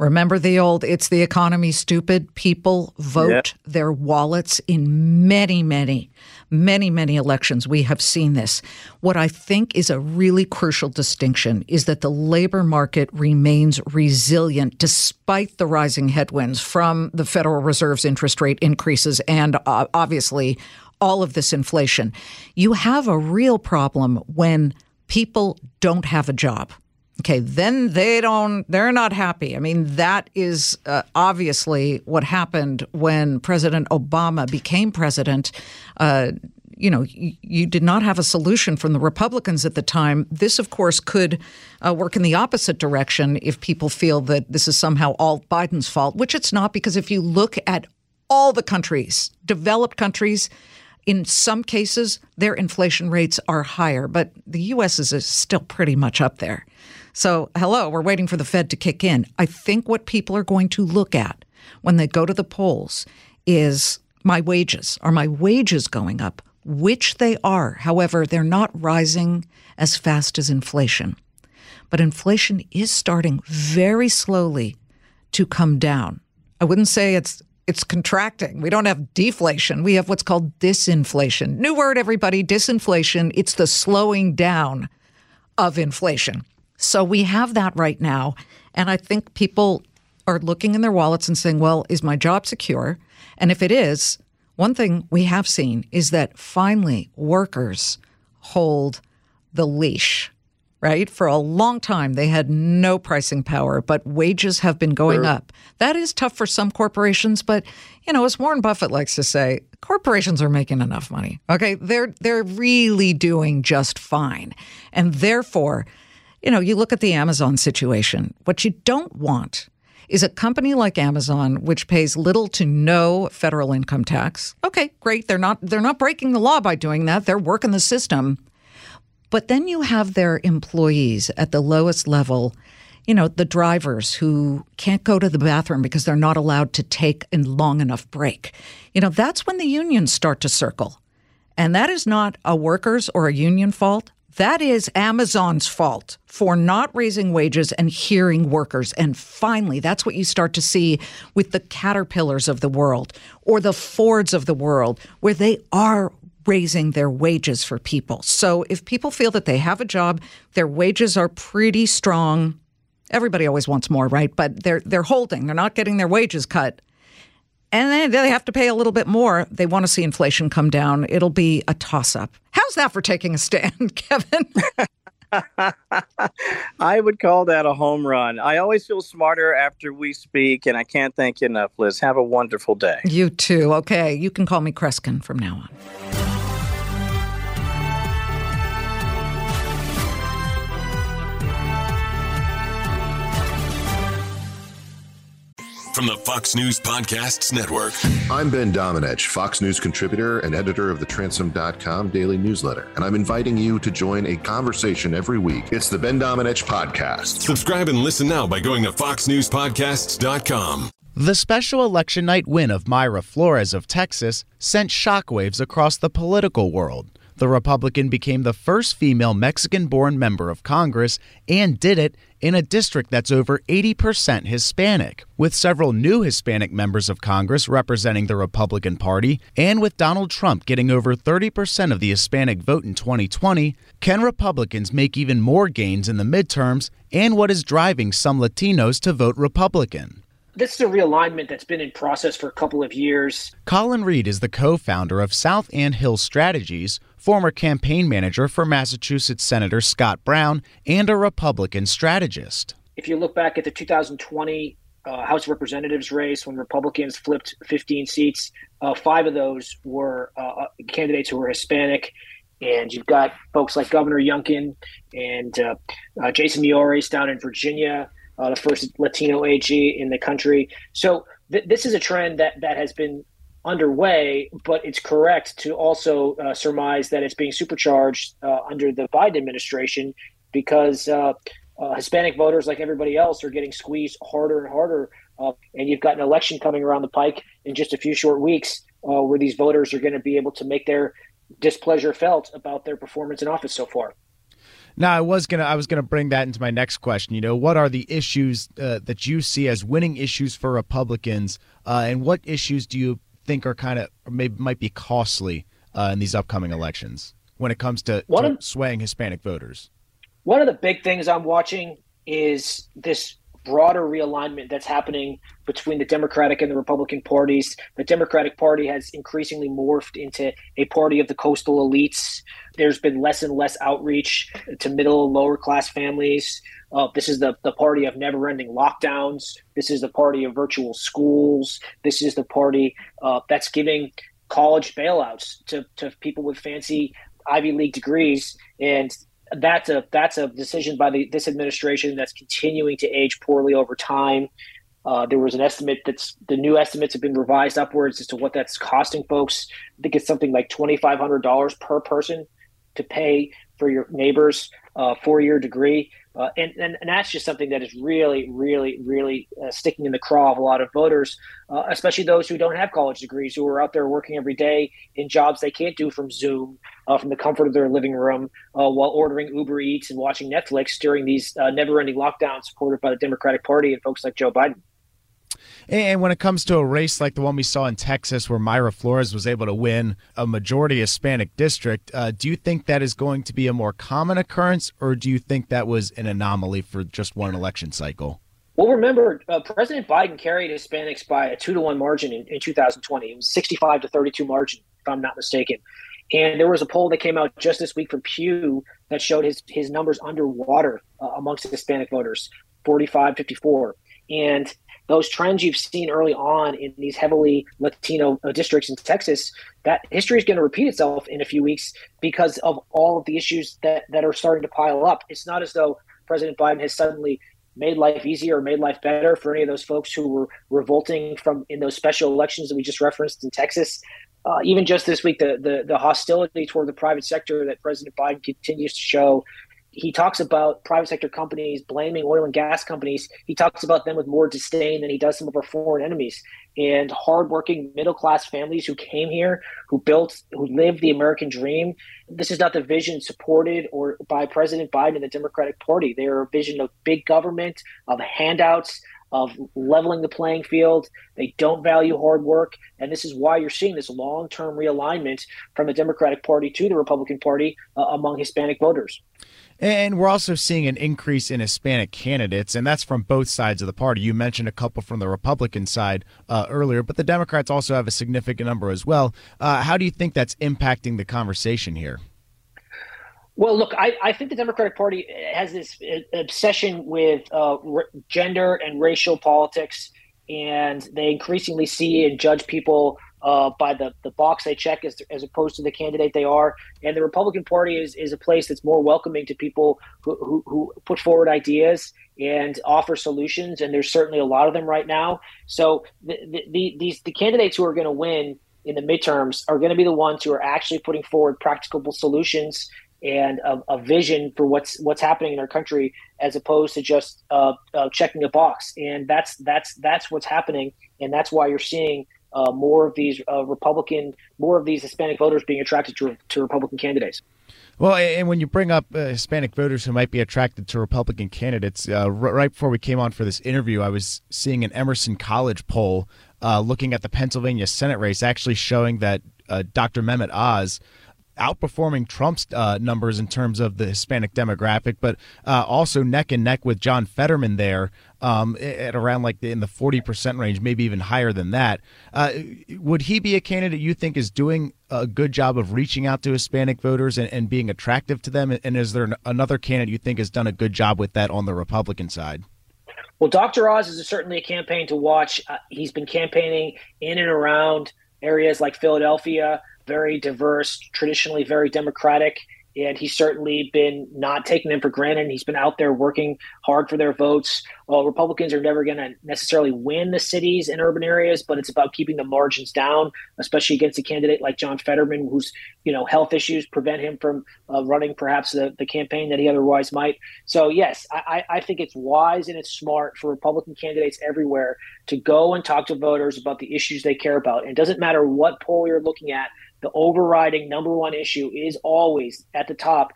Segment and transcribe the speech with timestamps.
[0.01, 2.35] Remember the old, it's the economy, stupid.
[2.35, 3.47] People vote yep.
[3.67, 6.11] their wallets in many, many,
[6.49, 7.69] many, many elections.
[7.69, 8.63] We have seen this.
[9.01, 14.79] What I think is a really crucial distinction is that the labor market remains resilient
[14.79, 20.59] despite the rising headwinds from the Federal Reserve's interest rate increases and uh, obviously
[21.03, 22.15] all of this inflation.
[22.55, 24.73] You have a real problem when
[25.09, 26.73] people don't have a job.
[27.21, 29.55] Okay, then they don't, they're not happy.
[29.55, 35.53] I mean, that is uh, obviously what happened when President Obama became president.
[35.99, 36.33] Uh,
[36.79, 40.27] you know, you, you, did not have a solution from the Republicans at the time.
[40.31, 41.39] This, of course, could
[41.87, 45.91] uh, work in the opposite direction if people feel that this is somehow all Biden's
[45.91, 47.87] fault, which it's not, because if you look at
[48.31, 50.49] all the countries, developed countries,
[51.05, 54.99] in some cases, their inflation rates are higher, but the U.S.
[54.99, 56.65] is still pretty much up there.
[57.13, 59.27] So, hello, we're waiting for the Fed to kick in.
[59.39, 61.45] I think what people are going to look at
[61.83, 63.07] when they go to the polls
[63.47, 64.99] is my wages.
[65.03, 66.43] Are my wages going up?
[66.65, 67.73] Which they are.
[67.81, 69.47] However, they're not rising
[69.79, 71.17] as fast as inflation.
[71.89, 74.77] But inflation is starting very slowly
[75.33, 76.21] to come down.
[76.61, 78.61] I wouldn't say it's it's contracting.
[78.61, 79.85] We don't have deflation.
[79.85, 81.59] We have what's called disinflation.
[81.59, 83.31] New word, everybody disinflation.
[83.35, 84.89] It's the slowing down
[85.57, 86.45] of inflation.
[86.81, 88.35] So we have that right now.
[88.75, 89.83] And I think people
[90.27, 92.99] are looking in their wallets and saying, well, is my job secure?
[93.39, 94.19] And if it is,
[94.57, 97.99] one thing we have seen is that finally workers
[98.41, 99.01] hold
[99.53, 100.31] the leash,
[100.81, 101.11] right?
[101.11, 105.27] For a long time, they had no pricing power, but wages have been going sure.
[105.27, 105.53] up.
[105.79, 107.65] That is tough for some corporations, but
[108.07, 111.41] you know, as Warren Buffett likes to say, corporations are making enough money.
[111.51, 114.55] Okay, they're they're really doing just fine,
[114.93, 115.87] and therefore
[116.43, 118.35] you know, you look at the Amazon situation.
[118.45, 119.69] What you don't want
[120.09, 124.55] is a company like Amazon which pays little to no federal income tax.
[124.65, 125.29] Okay, great.
[125.29, 127.27] They're not they're not breaking the law by doing that.
[127.27, 128.39] They're working the system.
[129.31, 132.53] But then you have their employees at the lowest level,
[133.07, 136.83] you know, the drivers who can't go to the bathroom because they're not allowed to
[136.83, 138.53] take a long enough break.
[138.93, 141.01] You know, that's when the unions start to circle.
[141.57, 144.11] And that is not a workers or a union fault.
[144.41, 148.95] That is Amazon's fault for not raising wages and hearing workers.
[148.95, 150.99] And finally, that's what you start to see
[151.35, 156.11] with the Caterpillars of the world or the Fords of the world, where they are
[156.47, 158.23] raising their wages for people.
[158.23, 160.23] So if people feel that they have a job,
[160.55, 162.59] their wages are pretty strong.
[163.11, 164.35] Everybody always wants more, right?
[164.35, 165.45] But they're they're holding.
[165.45, 166.81] They're not getting their wages cut
[167.73, 169.47] and then they have to pay a little bit more.
[169.51, 171.07] They want to see inflation come down.
[171.09, 172.31] It'll be a toss up.
[172.53, 174.47] How's that for taking a stand, Kevin?
[176.81, 178.39] I would call that a home run.
[178.39, 182.01] I always feel smarter after we speak, and I can't thank you enough, Liz.
[182.01, 183.01] Have a wonderful day.
[183.05, 183.73] You too.
[183.75, 184.13] Okay.
[184.15, 186.40] You can call me Kreskin from now on.
[195.95, 197.93] From the Fox News Podcasts Network.
[198.31, 203.15] I'm Ben Domenech, Fox News contributor and editor of the Transom.com daily newsletter, and I'm
[203.17, 205.65] inviting you to join a conversation every week.
[205.73, 207.41] It's the Ben Domenech Podcast.
[207.43, 210.91] Subscribe and listen now by going to FoxNewsPodcasts.com.
[211.17, 216.71] The special election night win of Mayra Flores of Texas sent shockwaves across the political
[216.71, 217.11] world.
[217.37, 221.19] The Republican became the first female Mexican born member of Congress
[221.49, 227.09] and did it in a district that's over 80% Hispanic, with several new Hispanic members
[227.09, 232.11] of Congress representing the Republican Party, and with Donald Trump getting over 30% of the
[232.11, 237.51] Hispanic vote in 2020, can Republicans make even more gains in the midterms and what
[237.51, 240.23] is driving some Latinos to vote Republican?
[240.57, 243.55] This is a realignment that's been in process for a couple of years.
[243.67, 249.45] Colin Reed is the co founder of South Mountain Strategies, former campaign manager for Massachusetts
[249.45, 252.75] Senator Scott Brown, and a Republican strategist.
[252.97, 257.55] If you look back at the 2020 uh, House of Representatives race when Republicans flipped
[257.67, 262.13] 15 seats, uh, five of those were uh, uh candidates who were Hispanic.
[262.63, 264.77] And you've got folks like Governor Youngkin
[265.15, 265.75] and uh,
[266.23, 270.71] uh, Jason Miyares down in Virginia the first Latino AG in the country.
[270.95, 273.23] So th- this is a trend that that has been
[273.65, 279.09] underway, but it's correct to also uh, surmise that it's being supercharged uh, under the
[279.13, 280.15] Biden administration
[280.53, 281.33] because uh,
[281.79, 285.11] uh, Hispanic voters, like everybody else, are getting squeezed harder and harder.
[285.39, 288.41] Uh, and you've got an election coming around the pike in just a few short
[288.41, 291.15] weeks where these voters are going to be able to make their
[291.59, 294.15] displeasure felt about their performance in office so far.
[294.97, 297.35] Now, I was gonna I was gonna bring that into my next question.
[297.35, 301.59] You know, what are the issues uh, that you see as winning issues for Republicans,
[301.87, 303.19] uh, and what issues do you
[303.51, 307.79] think are kind of maybe might be costly uh, in these upcoming elections when it
[307.79, 309.91] comes to, to of, swaying Hispanic voters?
[310.45, 316.05] One of the big things I'm watching is this broader realignment that's happening between the
[316.05, 317.77] Democratic and the Republican parties.
[317.97, 322.43] The Democratic Party has increasingly morphed into a party of the coastal elites.
[322.77, 326.63] There's been less and less outreach to middle and lower class families.
[326.93, 329.55] Uh, this is the, the party of never ending lockdowns.
[329.77, 331.81] This is the party of virtual schools.
[332.03, 334.13] This is the party uh, that's giving
[334.49, 337.15] college bailouts to, to people with fancy
[337.49, 338.57] Ivy League degrees.
[338.81, 339.17] And
[339.53, 343.97] that's a that's a decision by the, this administration that's continuing to age poorly over
[343.97, 344.49] time.
[345.05, 348.37] Uh, there was an estimate that's the new estimates have been revised upwards as to
[348.37, 349.67] what that's costing folks.
[349.99, 352.47] I think it's something like twenty five hundred dollars per person
[352.97, 354.71] to pay for your neighbor's
[355.01, 356.11] uh, four year degree.
[356.37, 360.13] Uh, and, and, and that's just something that is really, really, really uh, sticking in
[360.13, 361.37] the craw of a lot of voters,
[361.71, 364.93] uh, especially those who don't have college degrees, who are out there working every day
[365.17, 366.79] in jobs they can't do from Zoom,
[367.09, 370.53] uh, from the comfort of their living room, uh, while ordering Uber Eats and watching
[370.53, 374.37] Netflix during these uh, never ending lockdowns supported by the Democratic Party and folks like
[374.37, 374.81] Joe Biden.
[375.89, 378.59] And when it comes to a race like the one we saw in Texas, where
[378.59, 383.03] Mayra Flores was able to win a majority Hispanic district, uh, do you think that
[383.03, 386.27] is going to be a more common occurrence, or do you think that was an
[386.27, 388.41] anomaly for just one election cycle?
[388.77, 392.61] Well, remember, uh, President Biden carried Hispanics by a two to one margin in, in
[392.61, 393.31] 2020.
[393.31, 395.77] It was 65 to 32 margin, if I'm not mistaken.
[396.33, 399.45] And there was a poll that came out just this week from Pew that showed
[399.45, 402.49] his his numbers underwater uh, amongst Hispanic voters,
[402.85, 403.97] 45 54.
[404.31, 404.75] And
[405.11, 409.53] those trends you've seen early on in these heavily Latino uh, districts in Texas,
[409.83, 413.25] that history is going to repeat itself in a few weeks because of all of
[413.25, 415.25] the issues that, that are starting to pile up.
[415.29, 417.41] It's not as though President Biden has suddenly
[417.77, 421.37] made life easier or made life better for any of those folks who were revolting
[421.37, 424.01] from in those special elections that we just referenced in Texas.
[424.45, 428.15] Uh, even just this week, the, the the hostility toward the private sector that President
[428.17, 429.45] Biden continues to show
[429.93, 433.29] he talks about private sector companies blaming oil and gas companies.
[433.47, 436.43] He talks about them with more disdain than he does some of our foreign enemies.
[436.77, 441.95] And hardworking middle class families who came here, who built, who lived the American dream.
[442.29, 446.15] This is not the vision supported or by President Biden and the Democratic Party.
[446.17, 449.01] They are a vision of big government, of handouts,
[449.33, 451.09] of leveling the playing field.
[451.37, 452.75] They don't value hard work.
[452.99, 456.89] And this is why you're seeing this long term realignment from the Democratic Party to
[456.89, 459.21] the Republican Party uh, among Hispanic voters.
[459.81, 463.87] And we're also seeing an increase in Hispanic candidates, and that's from both sides of
[463.87, 464.21] the party.
[464.21, 468.07] You mentioned a couple from the Republican side uh, earlier, but the Democrats also have
[468.07, 469.35] a significant number as well.
[469.59, 472.21] Uh, how do you think that's impacting the conversation here?
[473.57, 475.99] Well, look, I, I think the Democratic Party has this
[476.35, 477.79] obsession with uh,
[478.29, 480.11] gender and racial politics,
[480.49, 485.21] and they increasingly see and judge people uh, by the, the box they check as,
[485.31, 486.75] as opposed to the candidate they are.
[487.03, 490.63] And the Republican Party is, is a place that's more welcoming to people who, who,
[490.67, 493.81] who put forward ideas and offer solutions.
[493.81, 495.41] And there's certainly a lot of them right now.
[495.67, 499.65] So the, the, the these the candidates who are going to win in the midterms
[499.69, 502.89] are going to be the ones who are actually putting forward practicable solutions
[503.23, 507.43] and a, a, vision for what's what's happening in our country, as opposed to just
[507.51, 508.95] uh, uh, checking a box.
[508.97, 513.41] And that's that's that's what's happening, and that's why you're seeing uh, more of these
[513.51, 517.43] uh, Republican, more of these Hispanic voters being attracted to, to Republican candidates.
[517.99, 521.51] Well, and when you bring up uh, Hispanic voters who might be attracted to Republican
[521.51, 525.37] candidates, uh, right before we came on for this interview, I was seeing an Emerson
[525.37, 526.27] College poll
[526.63, 530.23] uh, looking at the Pennsylvania Senate race, actually showing that uh, Dr.
[530.23, 530.99] Mehmet Oz
[531.59, 535.37] outperforming Trump's uh, numbers in terms of the Hispanic demographic, but
[535.67, 538.11] uh, also neck and neck with John Fetterman there
[538.41, 542.01] um, at around like the, in the 40% range, maybe even higher than that.
[542.33, 542.53] Uh,
[542.99, 546.43] would he be a candidate you think is doing a good job of reaching out
[546.43, 548.77] to Hispanic voters and, and being attractive to them?
[548.83, 551.67] And is there another candidate you think has done a good job with that on
[551.67, 552.65] the Republican side?
[553.39, 553.89] Well, Dr.
[553.89, 555.63] Oz is certainly a campaign to watch.
[555.69, 562.61] Uh, he's been campaigning in and around areas like Philadelphia, very diverse, traditionally very democratic,
[563.07, 565.51] and he's certainly been not taking them for granted.
[565.51, 567.83] He's been out there working hard for their votes.
[568.07, 571.89] Well, Republicans are never going to necessarily win the cities and urban areas, but it's
[571.89, 575.73] about keeping the margins down, especially against a candidate like John Fetterman, whose
[576.05, 579.69] you know health issues prevent him from uh, running perhaps the, the campaign that he
[579.69, 580.39] otherwise might.
[580.65, 585.37] So yes, I, I think it's wise and it's smart for Republican candidates everywhere to
[585.37, 587.83] go and talk to voters about the issues they care about.
[587.83, 589.71] And it doesn't matter what poll you're looking at
[590.03, 593.33] the overriding number one issue is always at the top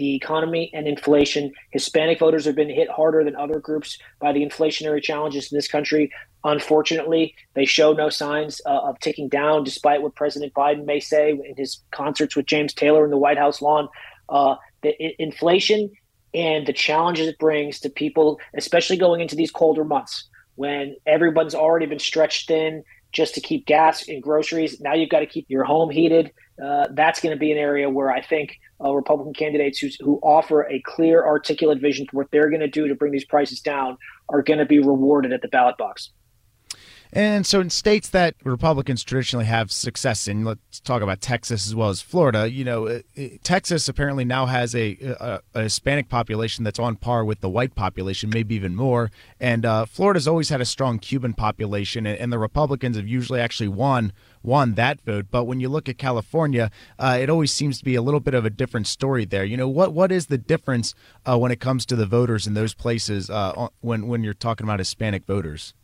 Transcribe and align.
the 0.00 0.14
economy 0.14 0.70
and 0.72 0.88
inflation. 0.88 1.52
Hispanic 1.72 2.18
voters 2.18 2.46
have 2.46 2.54
been 2.54 2.70
hit 2.70 2.88
harder 2.88 3.22
than 3.22 3.36
other 3.36 3.60
groups 3.60 3.98
by 4.18 4.32
the 4.32 4.44
inflationary 4.44 5.02
challenges 5.02 5.52
in 5.52 5.58
this 5.58 5.68
country. 5.68 6.10
Unfortunately, 6.42 7.34
they 7.52 7.66
show 7.66 7.92
no 7.92 8.08
signs 8.08 8.62
uh, 8.64 8.78
of 8.78 8.98
ticking 9.00 9.28
down, 9.28 9.62
despite 9.62 10.00
what 10.00 10.14
President 10.14 10.54
Biden 10.54 10.86
may 10.86 11.00
say 11.00 11.32
in 11.32 11.54
his 11.54 11.82
concerts 11.90 12.34
with 12.34 12.46
James 12.46 12.72
Taylor 12.72 13.04
in 13.04 13.10
the 13.10 13.18
White 13.18 13.36
House 13.36 13.60
lawn. 13.60 13.88
Uh, 14.30 14.56
the 14.82 14.90
I- 15.04 15.14
inflation 15.18 15.90
and 16.32 16.66
the 16.66 16.72
challenges 16.72 17.28
it 17.28 17.38
brings 17.38 17.78
to 17.80 17.90
people, 17.90 18.40
especially 18.54 18.96
going 18.96 19.20
into 19.20 19.36
these 19.36 19.50
colder 19.50 19.84
months 19.84 20.28
when 20.54 20.96
everyone's 21.06 21.54
already 21.54 21.84
been 21.84 21.98
stretched 21.98 22.48
thin 22.48 22.84
just 23.12 23.34
to 23.34 23.40
keep 23.40 23.66
gas 23.66 24.08
and 24.08 24.22
groceries. 24.22 24.80
Now 24.80 24.94
you've 24.94 25.10
got 25.10 25.20
to 25.20 25.26
keep 25.26 25.46
your 25.48 25.64
home 25.64 25.90
heated. 25.90 26.32
Uh, 26.62 26.88
that's 26.92 27.20
going 27.20 27.34
to 27.34 27.38
be 27.38 27.50
an 27.52 27.58
area 27.58 27.88
where 27.88 28.10
I 28.10 28.22
think 28.22 28.58
uh, 28.84 28.92
Republican 28.92 29.34
candidates 29.34 29.78
who, 29.78 29.88
who 30.00 30.18
offer 30.22 30.62
a 30.62 30.80
clear, 30.80 31.24
articulate 31.24 31.80
vision 31.80 32.06
for 32.06 32.18
what 32.18 32.30
they're 32.30 32.50
going 32.50 32.60
to 32.60 32.68
do 32.68 32.88
to 32.88 32.94
bring 32.94 33.12
these 33.12 33.24
prices 33.24 33.60
down 33.60 33.96
are 34.28 34.42
going 34.42 34.58
to 34.58 34.66
be 34.66 34.78
rewarded 34.78 35.32
at 35.32 35.42
the 35.42 35.48
ballot 35.48 35.76
box. 35.78 36.10
And 37.12 37.44
so, 37.44 37.60
in 37.60 37.70
states 37.70 38.08
that 38.10 38.36
Republicans 38.44 39.02
traditionally 39.02 39.46
have 39.46 39.72
success 39.72 40.28
in, 40.28 40.44
let's 40.44 40.78
talk 40.78 41.02
about 41.02 41.20
Texas 41.20 41.66
as 41.66 41.74
well 41.74 41.88
as 41.88 42.00
Florida. 42.00 42.48
You 42.48 42.64
know, 42.64 43.00
Texas 43.42 43.88
apparently 43.88 44.24
now 44.24 44.46
has 44.46 44.74
a, 44.76 44.96
a, 45.18 45.40
a 45.54 45.62
Hispanic 45.62 46.08
population 46.08 46.62
that's 46.62 46.78
on 46.78 46.94
par 46.96 47.24
with 47.24 47.40
the 47.40 47.48
white 47.48 47.74
population, 47.74 48.30
maybe 48.30 48.54
even 48.54 48.76
more. 48.76 49.10
And 49.40 49.66
uh, 49.66 49.86
Florida's 49.86 50.28
always 50.28 50.50
had 50.50 50.60
a 50.60 50.64
strong 50.64 51.00
Cuban 51.00 51.34
population, 51.34 52.06
and, 52.06 52.18
and, 52.18 52.32
the 52.32 52.38
Republicans 52.38 52.96
have 52.96 53.08
usually 53.08 53.40
actually 53.40 53.68
won 53.68 54.12
won 54.42 54.74
that 54.74 55.00
vote. 55.00 55.26
But 55.30 55.44
when 55.44 55.58
you 55.58 55.68
look 55.68 55.88
at 55.88 55.98
California, 55.98 56.70
uh, 56.98 57.18
it 57.20 57.28
always 57.28 57.50
seems 57.50 57.78
to 57.78 57.84
be 57.84 57.96
a 57.96 58.02
little 58.02 58.20
bit 58.20 58.34
of 58.34 58.44
a 58.44 58.50
different 58.50 58.86
story 58.86 59.24
there. 59.24 59.44
You 59.44 59.56
know, 59.56 59.68
what 59.68 59.92
what 59.92 60.12
is 60.12 60.26
the 60.26 60.38
difference 60.38 60.94
uh, 61.26 61.36
when 61.36 61.50
it 61.50 61.58
comes 61.58 61.84
to 61.86 61.96
the 61.96 62.06
voters 62.06 62.46
in 62.46 62.54
those 62.54 62.72
places 62.72 63.28
uh, 63.28 63.68
when 63.80 64.06
when 64.06 64.22
you're 64.22 64.32
talking 64.32 64.64
about 64.64 64.78
Hispanic 64.78 65.26
voters? 65.26 65.74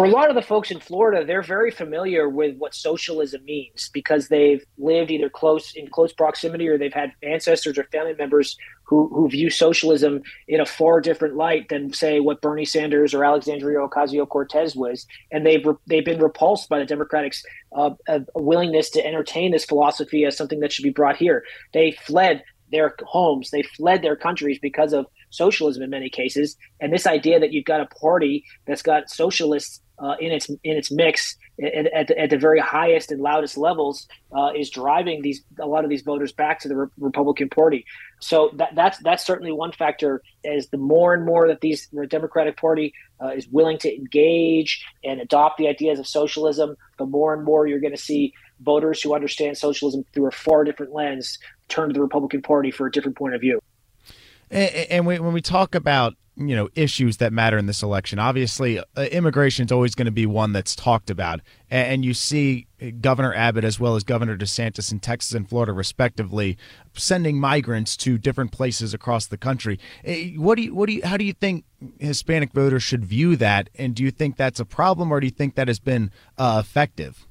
For 0.00 0.06
a 0.06 0.10
lot 0.10 0.30
of 0.30 0.34
the 0.34 0.40
folks 0.40 0.70
in 0.70 0.80
Florida, 0.80 1.26
they're 1.26 1.42
very 1.42 1.70
familiar 1.70 2.26
with 2.26 2.56
what 2.56 2.74
socialism 2.74 3.44
means 3.44 3.90
because 3.92 4.28
they've 4.28 4.64
lived 4.78 5.10
either 5.10 5.28
close 5.28 5.74
in 5.74 5.88
close 5.88 6.10
proximity 6.10 6.66
or 6.68 6.78
they've 6.78 6.90
had 6.90 7.12
ancestors 7.22 7.76
or 7.76 7.84
family 7.84 8.14
members 8.14 8.56
who, 8.84 9.08
who 9.08 9.28
view 9.28 9.50
socialism 9.50 10.22
in 10.48 10.58
a 10.58 10.64
far 10.64 11.02
different 11.02 11.36
light 11.36 11.68
than 11.68 11.92
say 11.92 12.18
what 12.18 12.40
Bernie 12.40 12.64
Sanders 12.64 13.12
or 13.12 13.26
Alexandria 13.26 13.78
Ocasio 13.78 14.26
Cortez 14.26 14.74
was, 14.74 15.06
and 15.30 15.44
they've 15.44 15.66
they've 15.86 16.04
been 16.04 16.22
repulsed 16.22 16.70
by 16.70 16.78
the 16.78 16.86
Democrats' 16.86 17.44
uh, 17.76 17.90
willingness 18.34 18.88
to 18.90 19.06
entertain 19.06 19.50
this 19.50 19.66
philosophy 19.66 20.24
as 20.24 20.34
something 20.34 20.60
that 20.60 20.72
should 20.72 20.82
be 20.82 20.88
brought 20.88 21.16
here. 21.16 21.44
They 21.74 21.90
fled 21.90 22.42
their 22.72 22.94
homes, 23.04 23.50
they 23.50 23.62
fled 23.62 24.00
their 24.00 24.16
countries 24.16 24.58
because 24.62 24.94
of 24.94 25.04
socialism 25.28 25.82
in 25.82 25.90
many 25.90 26.08
cases, 26.08 26.56
and 26.80 26.90
this 26.90 27.06
idea 27.06 27.38
that 27.38 27.52
you've 27.52 27.66
got 27.66 27.82
a 27.82 27.86
party 27.86 28.44
that's 28.66 28.82
got 28.82 29.10
socialists 29.10 29.82
uh, 30.00 30.16
in 30.18 30.32
its 30.32 30.48
in 30.48 30.58
its 30.76 30.90
mix 30.90 31.36
at, 31.62 31.86
at, 31.92 32.08
the, 32.08 32.18
at, 32.18 32.30
the, 32.30 32.38
very 32.38 32.58
highest 32.58 33.12
and 33.12 33.20
loudest 33.20 33.58
levels 33.58 34.08
uh, 34.34 34.50
is 34.56 34.70
driving 34.70 35.20
these 35.20 35.42
a 35.60 35.66
lot 35.66 35.84
of 35.84 35.90
these 35.90 36.02
voters 36.02 36.32
back 36.32 36.58
to 36.60 36.68
the 36.68 36.76
Re- 36.76 36.88
Republican 36.98 37.50
Party. 37.50 37.84
So 38.20 38.50
that, 38.54 38.74
that's 38.74 38.98
that's 38.98 39.24
certainly 39.24 39.52
one 39.52 39.72
factor. 39.72 40.22
As 40.44 40.68
the 40.68 40.78
more 40.78 41.12
and 41.12 41.26
more 41.26 41.48
that 41.48 41.60
these 41.60 41.88
the 41.92 42.06
Democratic 42.06 42.56
Party 42.56 42.94
uh, 43.22 43.28
is 43.28 43.46
willing 43.48 43.78
to 43.78 43.94
engage 43.94 44.84
and 45.04 45.20
adopt 45.20 45.58
the 45.58 45.68
ideas 45.68 45.98
of 45.98 46.06
socialism, 46.06 46.76
the 46.98 47.06
more 47.06 47.34
and 47.34 47.44
more 47.44 47.66
you're 47.66 47.80
going 47.80 47.94
to 47.94 48.02
see 48.02 48.32
voters 48.60 49.02
who 49.02 49.14
understand 49.14 49.58
socialism 49.58 50.04
through 50.12 50.28
a 50.28 50.30
far 50.30 50.64
different 50.64 50.92
lens 50.92 51.38
turn 51.68 51.88
to 51.88 51.92
the 51.92 52.00
Republican 52.00 52.42
Party 52.42 52.70
for 52.70 52.86
a 52.86 52.90
different 52.90 53.16
point 53.16 53.34
of 53.34 53.40
view. 53.40 53.60
And, 54.50 54.70
and 54.90 55.06
when 55.06 55.32
we 55.32 55.42
talk 55.42 55.74
about 55.74 56.14
you 56.40 56.56
know 56.56 56.68
issues 56.74 57.18
that 57.18 57.32
matter 57.32 57.58
in 57.58 57.66
this 57.66 57.82
election. 57.82 58.18
Obviously, 58.18 58.78
uh, 58.78 59.02
immigration 59.12 59.66
is 59.66 59.72
always 59.72 59.94
going 59.94 60.06
to 60.06 60.12
be 60.12 60.26
one 60.26 60.52
that's 60.52 60.74
talked 60.74 61.10
about, 61.10 61.40
and, 61.70 61.92
and, 61.92 62.04
you 62.04 62.14
see 62.14 62.66
Governor 63.00 63.34
Abbott 63.34 63.64
as 63.64 63.78
well 63.78 63.94
as 63.94 64.04
Governor 64.04 64.36
DeSantis 64.36 64.90
in 64.90 65.00
Texas 65.00 65.32
and 65.32 65.48
Florida, 65.48 65.72
respectively, 65.72 66.56
sending 66.94 67.38
migrants 67.38 67.96
to 67.98 68.16
different 68.16 68.52
places 68.52 68.94
across 68.94 69.26
the 69.26 69.36
country. 69.36 69.78
Eh, 70.04 70.32
what 70.36 70.56
do 70.56 70.62
you, 70.62 70.74
what 70.74 70.86
do 70.86 70.94
you, 70.94 71.02
how 71.04 71.16
do 71.16 71.24
you 71.24 71.34
think 71.34 71.64
Hispanic 71.98 72.52
voters 72.52 72.82
should 72.82 73.04
view 73.04 73.36
that, 73.36 73.68
and 73.74 73.94
do 73.94 74.02
you 74.02 74.10
think 74.10 74.36
that's 74.36 74.60
a 74.60 74.64
problem, 74.64 75.12
or 75.12 75.20
do 75.20 75.26
you 75.26 75.32
think 75.32 75.54
that 75.56 75.68
has 75.68 75.78
been 75.78 76.10
uh, 76.38 76.62
effective? 76.64 77.26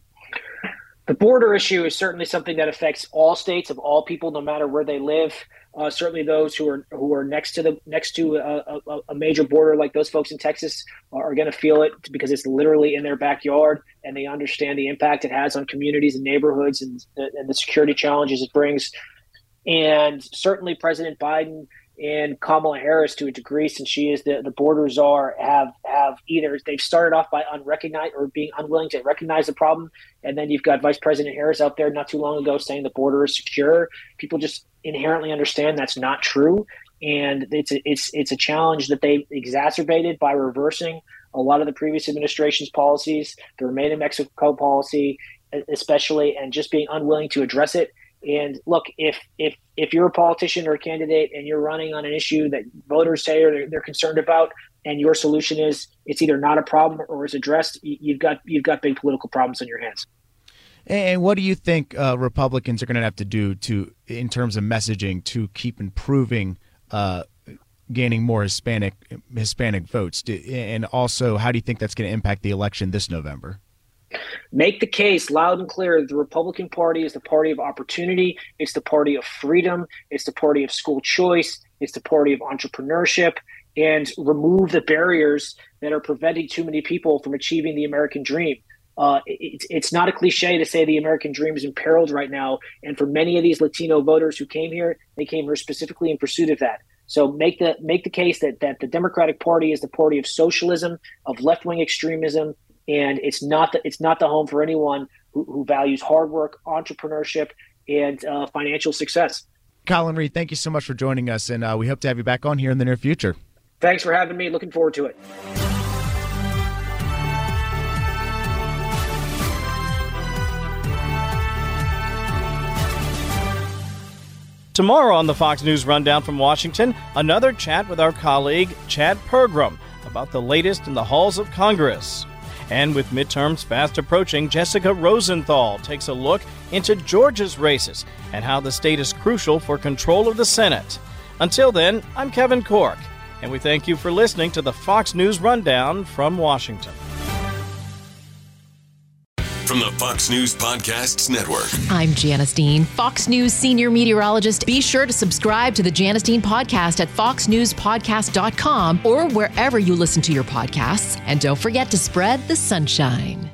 The 1.08 1.16
border 1.16 1.56
issue 1.56 1.86
is 1.86 1.96
certainly 1.96 2.26
something 2.26 2.58
that 2.58 2.70
affects 2.70 3.08
all 3.12 3.36
states 3.36 3.72
of 3.72 3.80
all 3.80 4.04
people, 4.04 4.30
no 4.30 4.42
matter 4.42 4.68
where 4.68 4.86
they 4.86 5.00
live. 5.00 5.34
Uh, 5.78 5.90
certainly, 5.90 6.24
those 6.24 6.56
who 6.56 6.68
are 6.68 6.88
who 6.92 7.14
are 7.14 7.24
next 7.24 7.54
to 7.54 7.62
the 7.62 7.78
next 7.86 8.14
to 8.14 8.38
a, 8.38 8.80
a, 8.88 9.00
a 9.10 9.16
major 9.16 9.44
border, 9.44 9.76
like 9.76 9.94
those 9.94 10.10
folks 10.10 10.32
in 10.32 10.38
Texas, 10.38 10.84
are, 11.12 11.32
are 11.32 11.36
going 11.36 11.50
to 11.50 11.58
feel 11.58 11.84
it 11.84 11.92
because 12.12 12.32
it's 12.32 12.46
literally 12.46 12.96
in 12.96 13.04
their 13.04 13.16
backyard, 13.16 13.82
and 14.04 14.18
they 14.18 14.26
understand 14.26 14.80
the 14.80 14.88
impact 14.88 15.26
it 15.26 15.32
has 15.32 15.56
on 15.56 15.66
communities 15.66 16.16
and 16.16 16.24
neighborhoods, 16.24 16.82
and, 16.82 17.06
and 17.18 17.48
the 17.48 17.54
security 17.54 17.94
challenges 17.94 18.42
it 18.42 18.52
brings. 18.52 18.92
And 19.68 20.24
certainly, 20.24 20.74
President 20.74 21.20
Biden 21.20 21.68
and 22.02 22.40
Kamala 22.40 22.80
Harris, 22.80 23.14
to 23.16 23.28
a 23.28 23.32
degree, 23.32 23.68
since 23.68 23.90
she 23.90 24.12
is 24.12 24.24
the, 24.24 24.42
the 24.44 24.52
border 24.52 24.88
czar, 24.90 25.36
have 25.40 25.68
have 25.90 26.16
either 26.28 26.58
they've 26.66 26.82
started 26.82 27.16
off 27.16 27.30
by 27.32 27.44
unrecognized 27.52 28.14
or 28.16 28.28
being 28.28 28.50
unwilling 28.58 28.90
to 28.90 29.02
recognize 29.02 29.48
the 29.48 29.54
problem, 29.54 29.92
and 30.24 30.38
then 30.38 30.50
you've 30.50 30.64
got 30.64 30.82
Vice 30.82 30.98
President 30.98 31.36
Harris 31.36 31.62
out 31.62 31.78
there 31.78 31.90
not 31.90 32.08
too 32.08 32.18
long 32.18 32.42
ago 32.42 32.58
saying 32.58 32.84
the 32.84 32.90
border 32.90 33.24
is 33.24 33.36
secure. 33.36 33.90
People 34.18 34.40
just 34.40 34.66
inherently 34.84 35.32
understand 35.32 35.78
that's 35.78 35.98
not 35.98 36.22
true, 36.22 36.66
and 37.02 37.48
it's 37.52 37.72
a, 37.72 37.82
it's 37.86 38.10
it's 38.14 38.32
a 38.32 38.38
challenge 38.38 38.88
that 38.88 39.02
they 39.02 39.26
exacerbated 39.32 40.20
by 40.20 40.32
reversing 40.32 41.02
a 41.34 41.42
lot 41.42 41.62
of 41.62 41.68
the 41.68 41.74
previous 41.74 42.10
administration's 42.10 42.70
policies, 42.72 43.36
the 43.60 43.66
Remain 43.66 43.92
in 43.92 44.00
Mexico 44.00 44.54
policy, 44.54 45.18
especially, 45.72 46.36
and 46.36 46.52
just 46.52 46.72
being 46.72 46.88
unwilling 46.90 47.30
to 47.30 47.44
address 47.44 47.76
it 47.76 47.92
and 48.28 48.60
look, 48.66 48.86
if 48.98 49.18
if 49.38 49.56
if 49.78 49.94
you're 49.94 50.08
a 50.08 50.12
politician 50.12 50.68
or 50.68 50.74
a 50.74 50.80
candidate 50.80 51.32
and 51.34 51.48
you're 51.48 51.62
running 51.62 51.94
on 51.94 52.06
an 52.06 52.14
issue 52.14 52.50
that 52.50 52.64
voters 52.88 53.24
say 53.24 53.44
or 53.44 53.52
they're, 53.52 53.70
they're 53.70 53.82
concerned 53.82 54.18
about, 54.18 54.52
and 54.86 55.00
your 55.00 55.14
solution 55.14 55.60
is 55.60 55.88
it's 56.06 56.22
either 56.22 56.38
not 56.38 56.58
a 56.58 56.62
problem 56.62 57.02
or 57.10 57.26
is 57.26 57.34
addressed, 57.34 57.80
you've 57.84 58.20
got 58.20 58.42
you've 58.46 58.64
got 58.64 58.82
big 58.82 58.98
political 58.98 59.30
problems 59.30 59.62
on 59.62 59.68
your 59.68 59.80
hands. 59.80 60.06
And 60.88 61.22
what 61.22 61.36
do 61.36 61.44
you 61.44 61.56
think 61.56 61.98
uh, 61.98 62.18
Republicans 62.18 62.82
are 62.82 62.86
going 62.86 62.96
to 62.96 63.02
have 63.02 63.16
to 63.18 63.26
do 63.26 63.54
to, 63.56 63.94
in 64.08 64.28
terms 64.30 64.58
of 64.58 64.64
messaging, 64.64 65.24
to 65.26 65.48
keep 65.50 65.80
improving, 65.80 66.58
uh, 66.90 67.24
gaining 67.92 68.24
more 68.24 68.44
Hispanic 68.44 68.96
Hispanic 69.36 69.88
votes? 69.88 70.24
And 70.28 70.86
also, 70.86 71.38
how 71.38 71.52
do 71.52 71.58
you 71.58 71.62
think 71.62 71.80
that's 71.80 71.96
going 71.96 72.10
to 72.10 72.14
impact 72.14 72.42
the 72.42 72.52
election 72.52 72.92
this 72.92 73.10
November? 73.10 73.60
Make 74.52 74.80
the 74.80 74.88
case 74.88 75.30
loud 75.30 75.60
and 75.60 75.70
clear 75.70 76.04
the 76.06 76.16
Republican 76.16 76.70
Party 76.70 77.04
is 77.04 77.14
the 77.14 77.20
party 77.20 77.52
of 77.52 77.60
opportunity, 77.60 78.40
it's 78.58 78.74
the 78.74 78.82
party 78.82 79.16
of 79.16 79.24
freedom, 79.24 79.86
it's 80.10 80.24
the 80.24 80.32
party 80.32 80.64
of 80.64 80.72
school 80.72 81.00
choice, 81.02 81.60
it's 81.80 81.92
the 81.92 82.02
party 82.02 82.34
of 82.34 82.40
entrepreneurship, 82.40 83.38
and 83.80 84.12
remove 84.18 84.72
the 84.72 84.82
barriers 84.82 85.56
that 85.82 85.94
are 85.94 86.02
preventing 86.02 86.50
too 86.50 86.64
many 86.64 86.82
people 86.82 87.20
from 87.20 87.34
achieving 87.34 87.76
the 87.76 87.86
American 87.86 88.24
dream. 88.24 88.58
Uh, 88.98 89.22
it, 89.26 89.64
it's 89.70 89.94
not 89.94 90.10
a 90.10 90.12
cliche 90.12 90.58
to 90.58 90.66
say 90.66 90.84
the 90.84 90.98
American 90.98 91.32
dream 91.32 91.56
is 91.56 91.64
imperiled 91.64 92.12
right 92.12 92.30
now. 92.30 92.60
And 92.84 92.98
for 92.98 93.06
many 93.06 93.38
of 93.38 93.44
these 93.44 93.62
Latino 93.62 94.02
voters 94.02 94.38
who 94.38 94.46
came 94.46 94.72
here, 94.72 94.98
they 95.16 95.26
came 95.26 95.46
here 95.46 95.56
specifically 95.56 96.12
in 96.12 96.18
pursuit 96.18 96.50
of 96.50 96.60
that. 96.60 96.80
So 97.08 97.32
make 97.32 97.58
the 97.58 97.76
make 97.82 98.04
the 98.04 98.10
case 98.10 98.40
that 98.42 98.60
that 98.60 98.82
the 98.82 98.88
Democratic 98.88 99.40
Party 99.40 99.72
is 99.72 99.80
the 99.80 99.88
party 99.88 100.20
of 100.20 100.28
socialism, 100.28 101.00
of 101.26 101.40
left 101.40 101.66
wing 101.66 101.82
extremism, 101.82 102.54
and 102.88 103.20
it's 103.24 103.42
not 103.42 103.72
the, 103.72 103.82
it's 103.84 104.02
not 104.02 104.20
the 104.20 104.28
home 104.28 104.46
for 104.46 104.62
anyone 104.62 105.08
who, 105.32 105.44
who 105.46 105.66
values 105.66 106.02
hard 106.02 106.30
work, 106.30 106.60
entrepreneurship, 106.68 107.50
and 107.88 108.24
uh, 108.26 108.46
financial 108.48 108.94
success. 108.94 109.46
Colin 109.88 110.16
Reed, 110.16 110.36
thank 110.36 110.52
you 110.52 110.58
so 110.58 110.70
much 110.70 110.86
for 110.86 110.94
joining 110.94 111.32
us, 111.32 111.50
and 111.50 111.64
uh, 111.64 111.76
we 111.80 111.88
hope 111.88 112.00
to 112.02 112.08
have 112.08 112.18
you 112.18 112.24
back 112.24 112.46
on 112.46 112.60
here 112.60 112.70
in 112.70 112.78
the 112.78 112.86
near 112.86 112.98
future. 112.98 113.36
Thanks 113.80 114.04
for 114.04 114.14
having 114.14 114.38
me. 114.38 114.50
Looking 114.50 114.72
forward 114.72 114.94
to 114.96 115.06
it. 115.06 115.18
Tomorrow 124.74 125.14
on 125.14 125.28
the 125.28 125.36
Fox 125.36 125.62
News 125.62 125.86
Rundown 125.86 126.24
from 126.24 126.40
Washington, 126.40 126.96
another 127.18 127.52
chat 127.52 127.90
with 127.90 128.00
our 128.00 128.14
colleague 128.14 128.70
Chad 128.88 129.18
Pergram 129.28 129.78
about 130.06 130.32
the 130.32 130.42
latest 130.42 130.88
in 130.88 130.94
the 130.94 131.04
halls 131.04 131.38
of 131.38 131.52
Congress. 131.52 132.26
And 132.70 132.96
with 132.96 133.08
midterms 133.08 133.66
fast 133.66 133.98
approaching, 133.98 134.48
Jessica 134.48 134.94
Rosenthal 134.94 135.80
takes 135.80 136.08
a 136.08 136.14
look 136.14 136.42
into 136.72 136.96
Georgia's 136.96 137.60
races 137.60 138.06
and 138.32 138.46
how 138.46 138.62
the 138.62 138.72
state 138.72 139.02
is 139.02 139.12
crucial 139.12 139.60
for 139.60 139.78
control 139.78 140.30
of 140.30 140.38
the 140.38 140.46
Senate. 140.46 140.98
Until 141.42 141.74
then, 141.74 142.02
I'm 142.16 142.32
Kevin 142.32 142.62
Corke, 142.62 143.00
and 143.42 143.52
we 143.52 143.60
thank 143.60 143.88
you 143.88 143.96
for 143.96 144.12
listening 144.12 144.52
to 144.52 144.62
the 144.62 144.74
Fox 144.74 145.14
News 145.16 145.40
Rundown 145.40 146.04
from 146.04 146.38
Washington. 146.38 146.94
from 149.70 149.80
the 149.82 149.92
Fox 150.00 150.32
News 150.32 150.56
Podcasts 150.56 151.30
Network. 151.30 151.70
I'm 151.92 152.16
Janice 152.16 152.54
Dean, 152.54 152.86
Fox 152.86 153.28
News 153.28 153.54
senior 153.54 153.92
meteorologist. 153.92 154.66
Be 154.66 154.82
sure 154.82 155.06
to 155.06 155.14
subscribe 155.14 155.76
to 155.76 155.84
the 155.84 155.92
Janice 155.92 156.24
Dean 156.24 156.42
podcast 156.42 157.00
at 157.00 157.08
foxnewspodcast.com 157.08 159.02
or 159.04 159.30
wherever 159.30 159.78
you 159.78 159.94
listen 159.96 160.24
to 160.24 160.34
your 160.34 160.44
podcasts. 160.44 161.22
And 161.28 161.40
don't 161.40 161.56
forget 161.60 161.92
to 161.92 162.00
spread 162.00 162.48
the 162.48 162.56
sunshine. 162.56 163.52